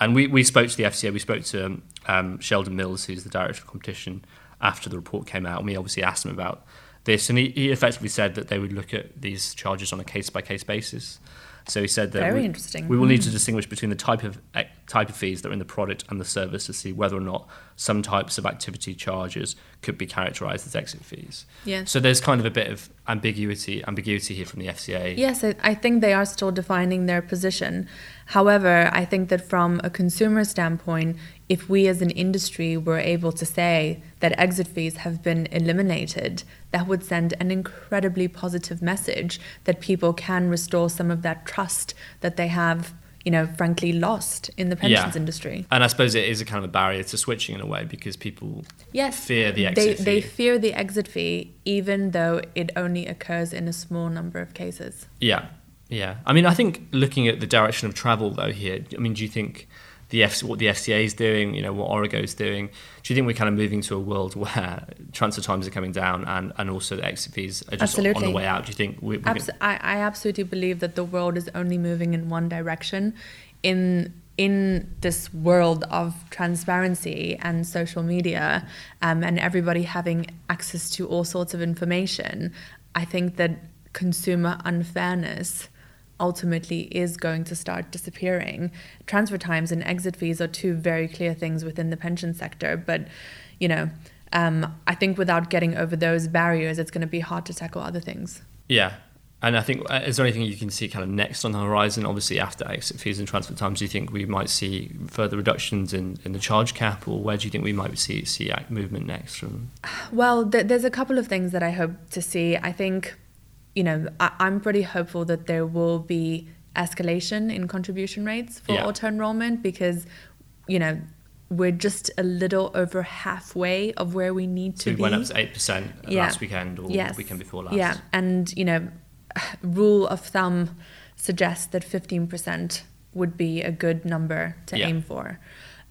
And 0.00 0.14
we, 0.14 0.26
we 0.28 0.44
spoke 0.44 0.70
to 0.70 0.76
the 0.76 0.84
FCA, 0.84 1.12
we 1.12 1.18
spoke 1.18 1.44
to 1.44 1.82
um, 2.06 2.40
Sheldon 2.40 2.74
Mills, 2.74 3.04
who's 3.04 3.22
the 3.22 3.28
director 3.28 3.60
of 3.60 3.66
competition, 3.66 4.24
after 4.62 4.88
the 4.88 4.96
report 4.96 5.26
came 5.26 5.44
out, 5.44 5.58
and 5.58 5.66
we 5.66 5.76
obviously 5.76 6.02
asked 6.02 6.24
him 6.24 6.32
about 6.32 6.64
this. 7.04 7.28
And 7.28 7.38
he, 7.38 7.50
he 7.50 7.70
effectively 7.70 8.08
said 8.08 8.34
that 8.36 8.48
they 8.48 8.58
would 8.58 8.72
look 8.72 8.94
at 8.94 9.20
these 9.20 9.54
charges 9.54 9.92
on 9.92 10.00
a 10.00 10.04
case 10.04 10.30
by 10.30 10.40
case 10.40 10.64
basis. 10.64 11.20
So 11.68 11.82
he 11.82 11.88
said 11.88 12.12
that 12.12 12.20
Very 12.20 12.40
we, 12.40 12.46
interesting. 12.46 12.88
we 12.88 12.96
will 12.96 13.06
need 13.06 13.22
to 13.22 13.28
hmm. 13.28 13.34
distinguish 13.34 13.66
between 13.66 13.90
the 13.90 13.96
type 13.96 14.24
of 14.24 14.40
type 14.86 15.08
of 15.08 15.16
fees 15.16 15.42
that 15.42 15.48
are 15.48 15.52
in 15.52 15.58
the 15.58 15.64
product 15.64 16.04
and 16.08 16.20
the 16.20 16.24
service 16.24 16.66
to 16.66 16.72
see 16.72 16.92
whether 16.92 17.16
or 17.16 17.20
not 17.20 17.48
some 17.76 18.02
types 18.02 18.36
of 18.36 18.44
activity 18.44 18.94
charges 18.94 19.56
could 19.80 19.96
be 19.96 20.06
characterised 20.06 20.66
as 20.66 20.76
exit 20.76 21.04
fees. 21.04 21.46
Yeah. 21.64 21.84
So 21.84 22.00
there's 22.00 22.20
kind 22.20 22.40
of 22.40 22.46
a 22.46 22.50
bit 22.50 22.68
of 22.68 22.90
ambiguity 23.08 23.82
ambiguity 23.86 24.34
here 24.34 24.46
from 24.46 24.60
the 24.60 24.66
FCA. 24.66 25.16
Yes, 25.16 25.42
I 25.44 25.74
think 25.74 26.00
they 26.00 26.12
are 26.12 26.24
still 26.24 26.52
defining 26.52 27.06
their 27.06 27.22
position. 27.22 27.88
However, 28.26 28.90
I 28.92 29.04
think 29.04 29.28
that 29.30 29.48
from 29.48 29.80
a 29.82 29.90
consumer 29.90 30.44
standpoint, 30.44 31.16
if 31.48 31.68
we 31.68 31.86
as 31.88 32.02
an 32.02 32.10
industry 32.10 32.76
were 32.76 32.98
able 32.98 33.32
to 33.32 33.44
say 33.44 34.02
that 34.20 34.38
exit 34.38 34.68
fees 34.68 34.96
have 34.98 35.22
been 35.22 35.46
eliminated, 35.46 36.44
that 36.70 36.86
would 36.86 37.04
send 37.04 37.34
an 37.40 37.50
incredibly 37.50 38.28
positive 38.28 38.80
message 38.82 39.40
that 39.64 39.80
people 39.80 40.12
can 40.12 40.48
restore 40.48 40.88
some 40.88 41.10
of 41.10 41.22
that 41.22 41.46
trust 41.46 41.94
that 42.20 42.36
they 42.36 42.48
have 42.48 42.94
you 43.24 43.30
know, 43.30 43.46
frankly 43.46 43.92
lost 43.92 44.50
in 44.56 44.68
the 44.68 44.76
pensions 44.76 45.14
yeah. 45.14 45.20
industry. 45.20 45.66
And 45.70 45.84
I 45.84 45.86
suppose 45.86 46.14
it 46.14 46.24
is 46.24 46.40
a 46.40 46.44
kind 46.44 46.58
of 46.58 46.64
a 46.64 46.72
barrier 46.72 47.02
to 47.04 47.16
switching 47.16 47.54
in 47.54 47.60
a 47.60 47.66
way 47.66 47.84
because 47.84 48.16
people 48.16 48.64
yes, 48.92 49.24
fear 49.24 49.52
the 49.52 49.66
exit 49.66 49.74
they, 49.74 49.94
fee. 49.94 50.04
They 50.04 50.20
fear 50.20 50.58
the 50.58 50.74
exit 50.74 51.08
fee 51.08 51.54
even 51.64 52.10
though 52.10 52.40
it 52.54 52.70
only 52.76 53.06
occurs 53.06 53.52
in 53.52 53.68
a 53.68 53.72
small 53.72 54.08
number 54.08 54.40
of 54.40 54.54
cases. 54.54 55.06
Yeah. 55.20 55.46
Yeah. 55.88 56.16
I 56.26 56.32
mean, 56.32 56.46
I 56.46 56.54
think 56.54 56.88
looking 56.90 57.28
at 57.28 57.40
the 57.40 57.46
direction 57.46 57.88
of 57.88 57.94
travel 57.94 58.30
though 58.30 58.52
here, 58.52 58.84
I 58.94 58.98
mean, 58.98 59.14
do 59.14 59.22
you 59.22 59.28
think 59.28 59.68
the 60.12 60.22
F, 60.24 60.42
what 60.42 60.58
the 60.58 60.66
FCA 60.66 61.04
is 61.04 61.14
doing, 61.14 61.54
you 61.54 61.62
know, 61.62 61.72
what 61.72 61.88
Origo 61.90 62.18
is 62.18 62.34
doing. 62.34 62.66
Do 63.02 63.12
you 63.12 63.16
think 63.16 63.26
we're 63.26 63.32
kind 63.32 63.48
of 63.48 63.54
moving 63.54 63.80
to 63.80 63.96
a 63.96 63.98
world 63.98 64.36
where 64.36 64.86
transfer 65.12 65.40
times 65.40 65.66
are 65.66 65.70
coming 65.70 65.90
down 65.90 66.26
and, 66.26 66.52
and 66.58 66.68
also 66.68 66.96
the 66.96 67.04
exit 67.04 67.32
fees 67.32 67.62
are 67.68 67.76
just 67.76 67.82
absolutely. 67.82 68.26
on 68.26 68.30
the 68.30 68.36
way 68.36 68.44
out? 68.44 68.66
Do 68.66 68.68
you 68.68 68.74
think 68.74 68.98
we're, 69.00 69.20
we're 69.20 69.30
Abs- 69.30 69.48
I, 69.62 69.78
I 69.80 69.96
absolutely 70.00 70.44
believe 70.44 70.80
that 70.80 70.96
the 70.96 71.04
world 71.04 71.38
is 71.38 71.48
only 71.54 71.78
moving 71.78 72.12
in 72.12 72.28
one 72.28 72.48
direction 72.48 73.14
in 73.62 74.12
in 74.38 74.94
this 75.00 75.32
world 75.32 75.84
of 75.90 76.14
transparency 76.30 77.38
and 77.42 77.66
social 77.66 78.02
media 78.02 78.66
um, 79.02 79.22
and 79.22 79.38
everybody 79.38 79.82
having 79.82 80.26
access 80.48 80.90
to 80.90 81.06
all 81.06 81.22
sorts 81.22 81.52
of 81.52 81.60
information, 81.60 82.52
I 82.94 83.04
think 83.04 83.36
that 83.36 83.58
consumer 83.92 84.58
unfairness 84.64 85.68
ultimately 86.22 86.82
is 86.96 87.18
going 87.18 87.44
to 87.44 87.54
start 87.54 87.90
disappearing. 87.90 88.70
Transfer 89.06 89.36
times 89.36 89.72
and 89.72 89.82
exit 89.82 90.16
fees 90.16 90.40
are 90.40 90.46
two 90.46 90.72
very 90.72 91.08
clear 91.08 91.34
things 91.34 91.64
within 91.64 91.90
the 91.90 91.96
pension 91.96 92.32
sector, 92.32 92.76
but 92.76 93.08
you 93.58 93.68
know, 93.68 93.90
um, 94.32 94.74
I 94.86 94.94
think 94.94 95.18
without 95.18 95.50
getting 95.50 95.76
over 95.76 95.96
those 95.96 96.28
barriers, 96.28 96.78
it's 96.78 96.90
going 96.90 97.02
to 97.02 97.06
be 97.06 97.20
hard 97.20 97.44
to 97.46 97.54
tackle 97.54 97.82
other 97.82 98.00
things. 98.00 98.40
Yeah. 98.68 98.94
And 99.44 99.56
I 99.56 99.60
think, 99.60 99.90
uh, 99.90 100.00
is 100.06 100.16
there 100.16 100.24
anything 100.24 100.42
you 100.42 100.56
can 100.56 100.70
see 100.70 100.88
kind 100.88 101.02
of 101.02 101.10
next 101.10 101.44
on 101.44 101.50
the 101.50 101.58
horizon? 101.58 102.06
Obviously, 102.06 102.38
after 102.38 102.66
exit 102.70 103.00
fees 103.00 103.18
and 103.18 103.26
transfer 103.26 103.54
times, 103.54 103.80
do 103.80 103.84
you 103.84 103.88
think 103.88 104.12
we 104.12 104.24
might 104.24 104.48
see 104.48 104.92
further 105.08 105.36
reductions 105.36 105.92
in, 105.92 106.18
in 106.24 106.30
the 106.32 106.38
charge 106.38 106.74
cap, 106.74 107.08
or 107.08 107.20
where 107.20 107.36
do 107.36 107.44
you 107.44 107.50
think 107.50 107.64
we 107.64 107.72
might 107.72 107.98
see 107.98 108.24
see 108.24 108.52
movement 108.68 109.06
next 109.06 109.34
from? 109.34 109.72
Well, 110.12 110.48
th- 110.48 110.68
there's 110.68 110.84
a 110.84 110.90
couple 110.90 111.18
of 111.18 111.26
things 111.26 111.50
that 111.50 111.62
I 111.62 111.72
hope 111.72 111.90
to 112.10 112.22
see. 112.22 112.56
I 112.56 112.70
think 112.70 113.16
you 113.74 113.82
know, 113.82 114.08
I, 114.20 114.32
am 114.40 114.60
pretty 114.60 114.82
hopeful 114.82 115.24
that 115.26 115.46
there 115.46 115.66
will 115.66 115.98
be 115.98 116.48
escalation 116.76 117.54
in 117.54 117.68
contribution 117.68 118.24
rates 118.24 118.58
for 118.58 118.72
yeah. 118.72 118.86
auto 118.86 119.06
enrollment 119.06 119.62
because, 119.62 120.06
you 120.66 120.78
know, 120.78 121.00
we're 121.50 121.70
just 121.70 122.10
a 122.16 122.22
little 122.22 122.70
over 122.74 123.02
halfway 123.02 123.92
of 123.94 124.14
where 124.14 124.32
we 124.32 124.46
need 124.46 124.78
so 124.78 124.84
to 124.84 124.90
we 124.90 124.96
be. 124.96 125.02
went 125.02 125.14
up 125.14 125.24
to 125.24 125.38
eight 125.38 125.52
percent 125.52 125.92
yeah. 126.08 126.22
last 126.22 126.40
weekend 126.40 126.78
or 126.78 126.90
yes. 126.90 127.12
the 127.12 127.18
weekend 127.18 127.38
before 127.40 127.64
last. 127.64 127.76
Yeah, 127.76 127.96
and 128.12 128.52
you 128.56 128.64
know, 128.64 128.88
rule 129.62 130.06
of 130.06 130.20
thumb 130.20 130.76
suggests 131.16 131.66
that 131.66 131.84
fifteen 131.84 132.26
percent 132.26 132.84
would 133.12 133.36
be 133.36 133.62
a 133.62 133.70
good 133.70 134.04
number 134.04 134.56
to 134.66 134.78
yeah. 134.78 134.86
aim 134.86 135.02
for. 135.02 135.38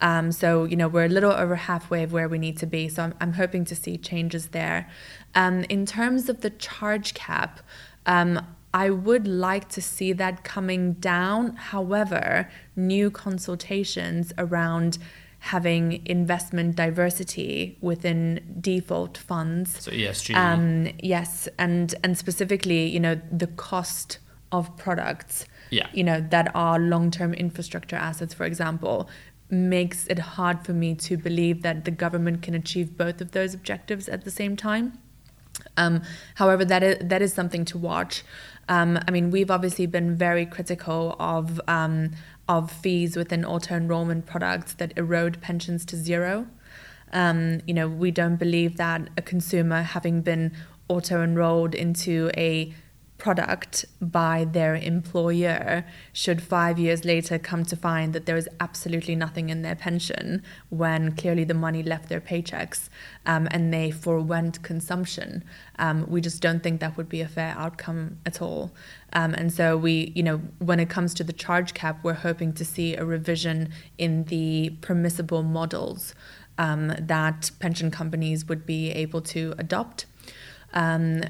Um, 0.02 0.32
so, 0.32 0.64
you 0.64 0.76
know, 0.76 0.88
we're 0.88 1.06
a 1.06 1.10
little 1.10 1.32
over 1.32 1.56
halfway 1.56 2.02
of 2.02 2.12
where 2.12 2.28
we 2.28 2.40
need 2.40 2.58
to 2.58 2.66
be. 2.66 2.90
So 2.90 3.04
I'm, 3.04 3.14
I'm 3.22 3.34
hoping 3.34 3.66
to 3.66 3.76
see 3.76 3.98
changes 3.98 4.48
there. 4.48 4.90
Um, 5.36 5.64
in 5.66 5.86
terms 5.86 6.30
of 6.30 6.42
the 6.42 6.50
charge 6.50 7.14
cap, 7.14 7.62
um, 8.06 8.46
I 8.74 8.90
would 8.90 9.28
like 9.28 9.70
to 9.70 9.82
see 9.82 10.14
that 10.14 10.44
coming 10.44 10.94
down. 10.94 11.56
However, 11.56 12.50
new 12.76 13.12
consultations 13.12 14.32
around 14.38 14.98
having 15.40 16.06
investment 16.06 16.76
diversity 16.76 17.78
within 17.82 18.40
default 18.62 19.18
funds. 19.18 19.84
So 19.84 19.92
ESG. 19.92 20.36
Um, 20.36 20.90
yes, 21.02 21.50
and 21.58 21.94
and 22.04 22.18
specifically, 22.18 22.88
you 22.88 23.00
know, 23.00 23.20
the 23.32 23.48
cost 23.48 24.20
of 24.52 24.76
products. 24.78 25.46
Yeah. 25.70 25.88
You 25.94 26.04
know 26.04 26.22
that 26.30 26.52
are 26.56 26.80
long-term 26.80 27.34
infrastructure 27.34 27.96
assets, 27.96 28.34
for 28.34 28.46
example, 28.46 29.10
makes 29.50 30.08
it 30.08 30.20
hard 30.20 30.64
for 30.66 30.74
me 30.74 30.96
to 30.96 31.18
believe 31.18 31.62
that 31.64 31.86
the 31.86 31.92
government 31.92 32.42
can 32.42 32.54
achieve 32.54 32.98
both 32.98 33.20
of 33.20 33.32
those 33.32 33.54
objectives 33.54 34.08
at 34.08 34.24
the 34.24 34.32
same 34.32 34.56
time. 34.56 34.98
Um, 35.78 36.02
however, 36.36 36.66
that 36.66 36.84
is, 36.84 36.98
that 37.02 37.22
is 37.22 37.34
something 37.34 37.66
to 37.66 37.78
watch. 37.78 38.24
Um, 38.70 39.00
I 39.08 39.12
mean, 39.12 39.32
we've 39.32 39.52
obviously 39.52 39.86
been 39.86 40.16
very 40.16 40.46
critical 40.46 41.16
of 41.20 41.60
um, 41.68 42.12
of 42.48 42.72
fees 42.72 43.16
within 43.16 43.46
auto 43.46 43.76
enrollment 43.76 44.26
products 44.26 44.74
that 44.74 44.94
erode 44.98 45.42
pensions 45.42 45.86
to 45.86 45.96
zero. 45.96 46.48
Um, 47.14 47.62
you 47.66 47.74
know, 47.74 47.88
we 47.88 48.12
don't 48.12 48.38
believe 48.38 48.78
that 48.78 49.10
a 49.18 49.22
consumer 49.22 49.82
having 49.82 50.22
been 50.22 50.54
auto 50.88 51.24
enrolled 51.24 51.76
into 51.76 52.32
a 52.38 52.74
product 53.22 53.86
by 54.02 54.48
their 54.52 54.76
employer 54.76 55.86
should 56.12 56.42
five 56.42 56.80
years 56.80 57.06
later 57.06 57.38
come 57.38 57.64
to 57.64 57.76
find 57.76 58.14
that 58.14 58.26
there 58.26 58.36
is 58.36 58.50
absolutely 58.60 59.16
nothing 59.16 59.50
in 59.50 59.62
their 59.62 59.76
pension 59.76 60.42
when 60.70 61.16
clearly 61.16 61.44
the 61.44 61.54
money 61.54 61.84
left 61.84 62.10
their 62.10 62.20
paychecks 62.20 62.90
um, 63.28 63.48
and 63.52 63.72
they 63.72 63.92
forewent 63.92 64.64
consumption. 64.64 65.44
Um, 65.78 66.10
we 66.10 66.20
just 66.20 66.42
don't 66.42 66.64
think 66.64 66.80
that 66.80 66.98
would 66.98 67.10
be 67.10 67.22
a 67.22 67.28
fair 67.28 67.54
outcome 67.56 68.18
at 68.26 68.42
all. 68.42 68.72
Um, 69.14 69.36
and 69.36 69.54
so 69.54 69.78
we, 69.78 70.12
you 70.16 70.24
know, 70.24 70.38
when 70.58 70.80
it 70.80 70.90
comes 70.90 71.14
to 71.14 71.24
the 71.24 71.34
charge 71.34 71.76
cap, 71.76 72.00
we're 72.02 72.14
hoping 72.14 72.54
to 72.54 72.66
see 72.66 72.96
a 72.96 73.06
revision 73.06 73.70
in 74.00 74.24
the 74.26 74.72
permissible 74.82 75.44
models 75.44 76.16
um, 76.58 76.88
that 77.00 77.52
pension 77.60 77.92
companies 77.92 78.48
would 78.48 78.66
be 78.66 78.90
able 78.90 79.22
to 79.22 79.54
adopt. 79.60 80.08
Um, 80.74 81.22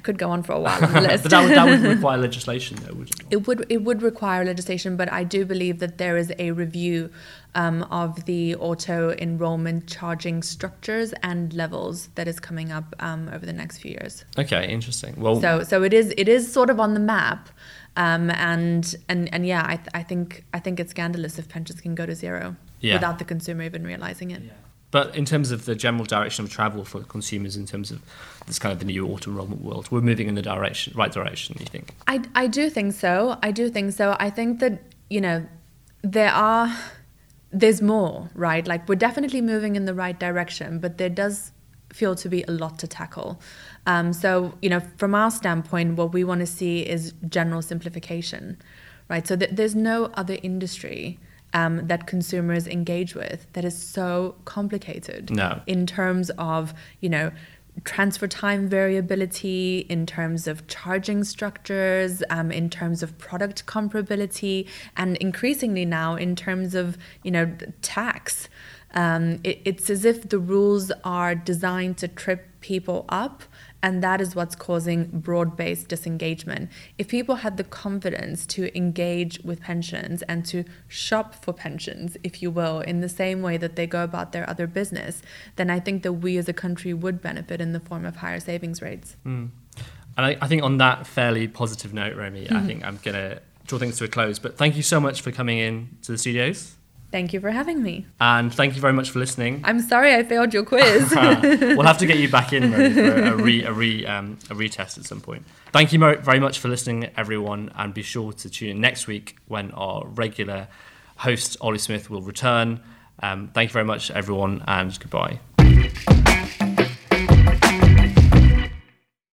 I 0.00 0.02
could 0.02 0.16
go 0.16 0.30
on 0.30 0.42
for 0.42 0.52
a 0.52 0.60
while 0.60 0.82
on 0.86 0.94
the 0.94 1.00
list. 1.02 1.24
but 1.24 1.30
that 1.30 1.42
would, 1.42 1.54
that 1.54 1.66
would 1.66 1.90
require 1.96 2.16
legislation, 2.16 2.78
though, 2.82 2.94
would 2.94 3.10
it? 3.10 3.26
It 3.30 3.46
would. 3.46 3.66
It 3.68 3.82
would 3.82 4.00
require 4.00 4.46
legislation, 4.46 4.96
but 4.96 5.12
I 5.12 5.24
do 5.24 5.44
believe 5.44 5.78
that 5.80 5.98
there 5.98 6.16
is 6.16 6.32
a 6.38 6.52
review 6.52 7.10
um, 7.54 7.82
of 7.90 8.24
the 8.24 8.56
auto 8.56 9.10
enrollment 9.18 9.86
charging 9.88 10.42
structures 10.42 11.12
and 11.22 11.52
levels 11.52 12.08
that 12.14 12.26
is 12.26 12.40
coming 12.40 12.72
up 12.72 12.94
um, 12.98 13.28
over 13.28 13.44
the 13.44 13.52
next 13.52 13.78
few 13.78 13.90
years. 13.90 14.24
Okay, 14.38 14.66
interesting. 14.72 15.14
Well, 15.18 15.38
so 15.38 15.64
so 15.64 15.82
it 15.82 15.92
is 15.92 16.14
it 16.16 16.28
is 16.28 16.50
sort 16.50 16.70
of 16.70 16.80
on 16.80 16.94
the 16.94 17.00
map, 17.00 17.50
um, 17.96 18.30
and 18.30 18.96
and 19.10 19.28
and 19.34 19.46
yeah, 19.46 19.66
I, 19.66 19.76
th- 19.76 19.88
I 19.92 20.02
think 20.02 20.46
I 20.54 20.60
think 20.60 20.80
it's 20.80 20.92
scandalous 20.92 21.38
if 21.38 21.46
pensions 21.46 21.82
can 21.82 21.94
go 21.94 22.06
to 22.06 22.14
zero 22.14 22.56
yeah. 22.80 22.94
without 22.94 23.18
the 23.18 23.26
consumer 23.26 23.64
even 23.64 23.84
realizing 23.84 24.30
it. 24.30 24.42
Yeah. 24.44 24.52
But 24.90 25.14
in 25.14 25.24
terms 25.24 25.50
of 25.52 25.66
the 25.66 25.74
general 25.74 26.04
direction 26.04 26.44
of 26.44 26.50
travel 26.50 26.84
for 26.84 27.02
consumers, 27.02 27.56
in 27.56 27.66
terms 27.66 27.90
of 27.90 28.02
this 28.46 28.58
kind 28.58 28.72
of 28.72 28.80
the 28.80 28.84
new 28.84 29.06
auto 29.06 29.30
enrollment 29.30 29.62
world, 29.62 29.88
we're 29.90 30.00
moving 30.00 30.28
in 30.28 30.34
the 30.34 30.42
direction, 30.42 30.92
right 30.96 31.12
direction. 31.12 31.56
You 31.60 31.66
think? 31.66 31.94
I 32.08 32.22
I 32.34 32.46
do 32.46 32.70
think 32.70 32.94
so. 32.94 33.38
I 33.42 33.52
do 33.52 33.70
think 33.70 33.92
so. 33.92 34.16
I 34.18 34.30
think 34.30 34.58
that 34.60 34.82
you 35.08 35.20
know 35.20 35.46
there 36.02 36.32
are 36.32 36.76
there's 37.52 37.82
more, 37.82 38.30
right? 38.34 38.66
Like 38.66 38.88
we're 38.88 38.94
definitely 38.94 39.40
moving 39.40 39.76
in 39.76 39.84
the 39.84 39.94
right 39.94 40.18
direction, 40.18 40.78
but 40.78 40.98
there 40.98 41.08
does 41.08 41.52
feel 41.92 42.14
to 42.14 42.28
be 42.28 42.44
a 42.44 42.50
lot 42.50 42.78
to 42.78 42.86
tackle. 42.86 43.40
Um, 43.86 44.12
so, 44.12 44.54
you 44.62 44.70
know, 44.70 44.80
from 44.96 45.14
our 45.14 45.30
standpoint, 45.30 45.96
what 45.96 46.12
we 46.12 46.22
want 46.24 46.40
to 46.40 46.46
see 46.46 46.80
is 46.80 47.14
general 47.28 47.62
simplification, 47.62 48.58
right? 49.08 49.26
So 49.26 49.36
th- 49.36 49.50
there's 49.52 49.74
no 49.74 50.06
other 50.14 50.38
industry 50.42 51.18
um, 51.52 51.86
that 51.86 52.06
consumers 52.06 52.66
engage 52.66 53.14
with 53.14 53.46
that 53.52 53.64
is 53.64 53.76
so 53.76 54.36
complicated 54.44 55.30
no. 55.30 55.60
in 55.66 55.86
terms 55.86 56.30
of, 56.38 56.74
you 57.00 57.08
know, 57.08 57.30
transfer 57.84 58.26
time 58.26 58.68
variability, 58.68 59.86
in 59.88 60.06
terms 60.06 60.46
of 60.46 60.66
charging 60.66 61.24
structures, 61.24 62.22
um, 62.30 62.50
in 62.50 62.68
terms 62.68 63.02
of 63.02 63.16
product 63.18 63.66
comparability, 63.66 64.68
and 64.96 65.16
increasingly 65.18 65.84
now 65.84 66.16
in 66.16 66.36
terms 66.36 66.74
of, 66.74 66.98
you 67.22 67.30
know, 67.30 67.52
tax. 67.82 68.48
Um, 68.92 69.40
it, 69.44 69.60
it's 69.64 69.88
as 69.88 70.04
if 70.04 70.28
the 70.28 70.38
rules 70.38 70.90
are 71.04 71.34
designed 71.34 71.96
to 71.98 72.08
trip 72.08 72.49
people 72.60 73.04
up 73.08 73.42
and 73.82 74.02
that 74.02 74.20
is 74.20 74.34
what's 74.34 74.54
causing 74.54 75.06
broad 75.06 75.56
based 75.56 75.88
disengagement. 75.88 76.70
If 76.98 77.08
people 77.08 77.36
had 77.36 77.56
the 77.56 77.64
confidence 77.64 78.46
to 78.46 78.76
engage 78.76 79.40
with 79.40 79.60
pensions 79.60 80.22
and 80.22 80.44
to 80.46 80.64
shop 80.88 81.34
for 81.34 81.52
pensions, 81.52 82.16
if 82.22 82.42
you 82.42 82.50
will, 82.50 82.80
in 82.80 83.00
the 83.00 83.08
same 83.08 83.42
way 83.42 83.56
that 83.56 83.76
they 83.76 83.86
go 83.86 84.04
about 84.04 84.32
their 84.32 84.48
other 84.48 84.66
business, 84.66 85.22
then 85.56 85.70
I 85.70 85.80
think 85.80 86.02
that 86.02 86.14
we 86.14 86.36
as 86.36 86.48
a 86.48 86.52
country 86.52 86.92
would 86.92 87.22
benefit 87.22 87.60
in 87.60 87.72
the 87.72 87.80
form 87.80 88.04
of 88.04 88.16
higher 88.16 88.40
savings 88.40 88.82
rates. 88.82 89.16
Mm. 89.24 89.50
And 90.16 90.26
I, 90.26 90.36
I, 90.42 90.48
think 90.48 90.62
on 90.62 90.78
that 90.78 91.06
fairly 91.06 91.48
positive 91.48 91.94
note, 91.94 92.16
Romy, 92.16 92.44
mm-hmm. 92.44 92.56
I 92.56 92.66
think 92.66 92.84
I'm 92.84 92.98
going 93.02 93.14
to 93.14 93.40
draw 93.66 93.78
things 93.78 93.96
to 93.98 94.04
a 94.04 94.08
close. 94.08 94.38
But 94.38 94.58
thank 94.58 94.76
you 94.76 94.82
so 94.82 95.00
much 95.00 95.22
for 95.22 95.30
coming 95.30 95.58
in 95.58 95.96
to 96.02 96.12
the 96.12 96.18
studios. 96.18 96.74
Thank 97.10 97.32
you 97.32 97.40
for 97.40 97.50
having 97.50 97.82
me. 97.82 98.06
And 98.20 98.54
thank 98.54 98.76
you 98.76 98.80
very 98.80 98.92
much 98.92 99.10
for 99.10 99.18
listening. 99.18 99.62
I'm 99.64 99.80
sorry 99.80 100.14
I 100.14 100.22
failed 100.22 100.54
your 100.54 100.64
quiz. 100.64 101.10
we'll 101.14 101.82
have 101.82 101.98
to 101.98 102.06
get 102.06 102.18
you 102.18 102.28
back 102.28 102.52
in 102.52 102.72
for 102.72 102.82
a, 102.82 103.36
re, 103.36 103.64
a, 103.64 103.72
re, 103.72 104.06
um, 104.06 104.38
a 104.48 104.54
retest 104.54 104.96
at 104.98 105.04
some 105.04 105.20
point. 105.20 105.44
Thank 105.72 105.92
you 105.92 105.98
very 105.98 106.38
much 106.40 106.60
for 106.60 106.68
listening, 106.68 107.10
everyone, 107.16 107.72
and 107.74 107.92
be 107.92 108.02
sure 108.02 108.32
to 108.32 108.50
tune 108.50 108.70
in 108.70 108.80
next 108.80 109.06
week 109.06 109.36
when 109.48 109.72
our 109.72 110.06
regular 110.06 110.68
host, 111.16 111.56
Ollie 111.60 111.78
Smith, 111.78 112.10
will 112.10 112.22
return. 112.22 112.80
Um, 113.22 113.50
thank 113.54 113.70
you 113.70 113.74
very 113.74 113.84
much, 113.84 114.10
everyone, 114.10 114.62
and 114.66 114.98
goodbye. 114.98 115.40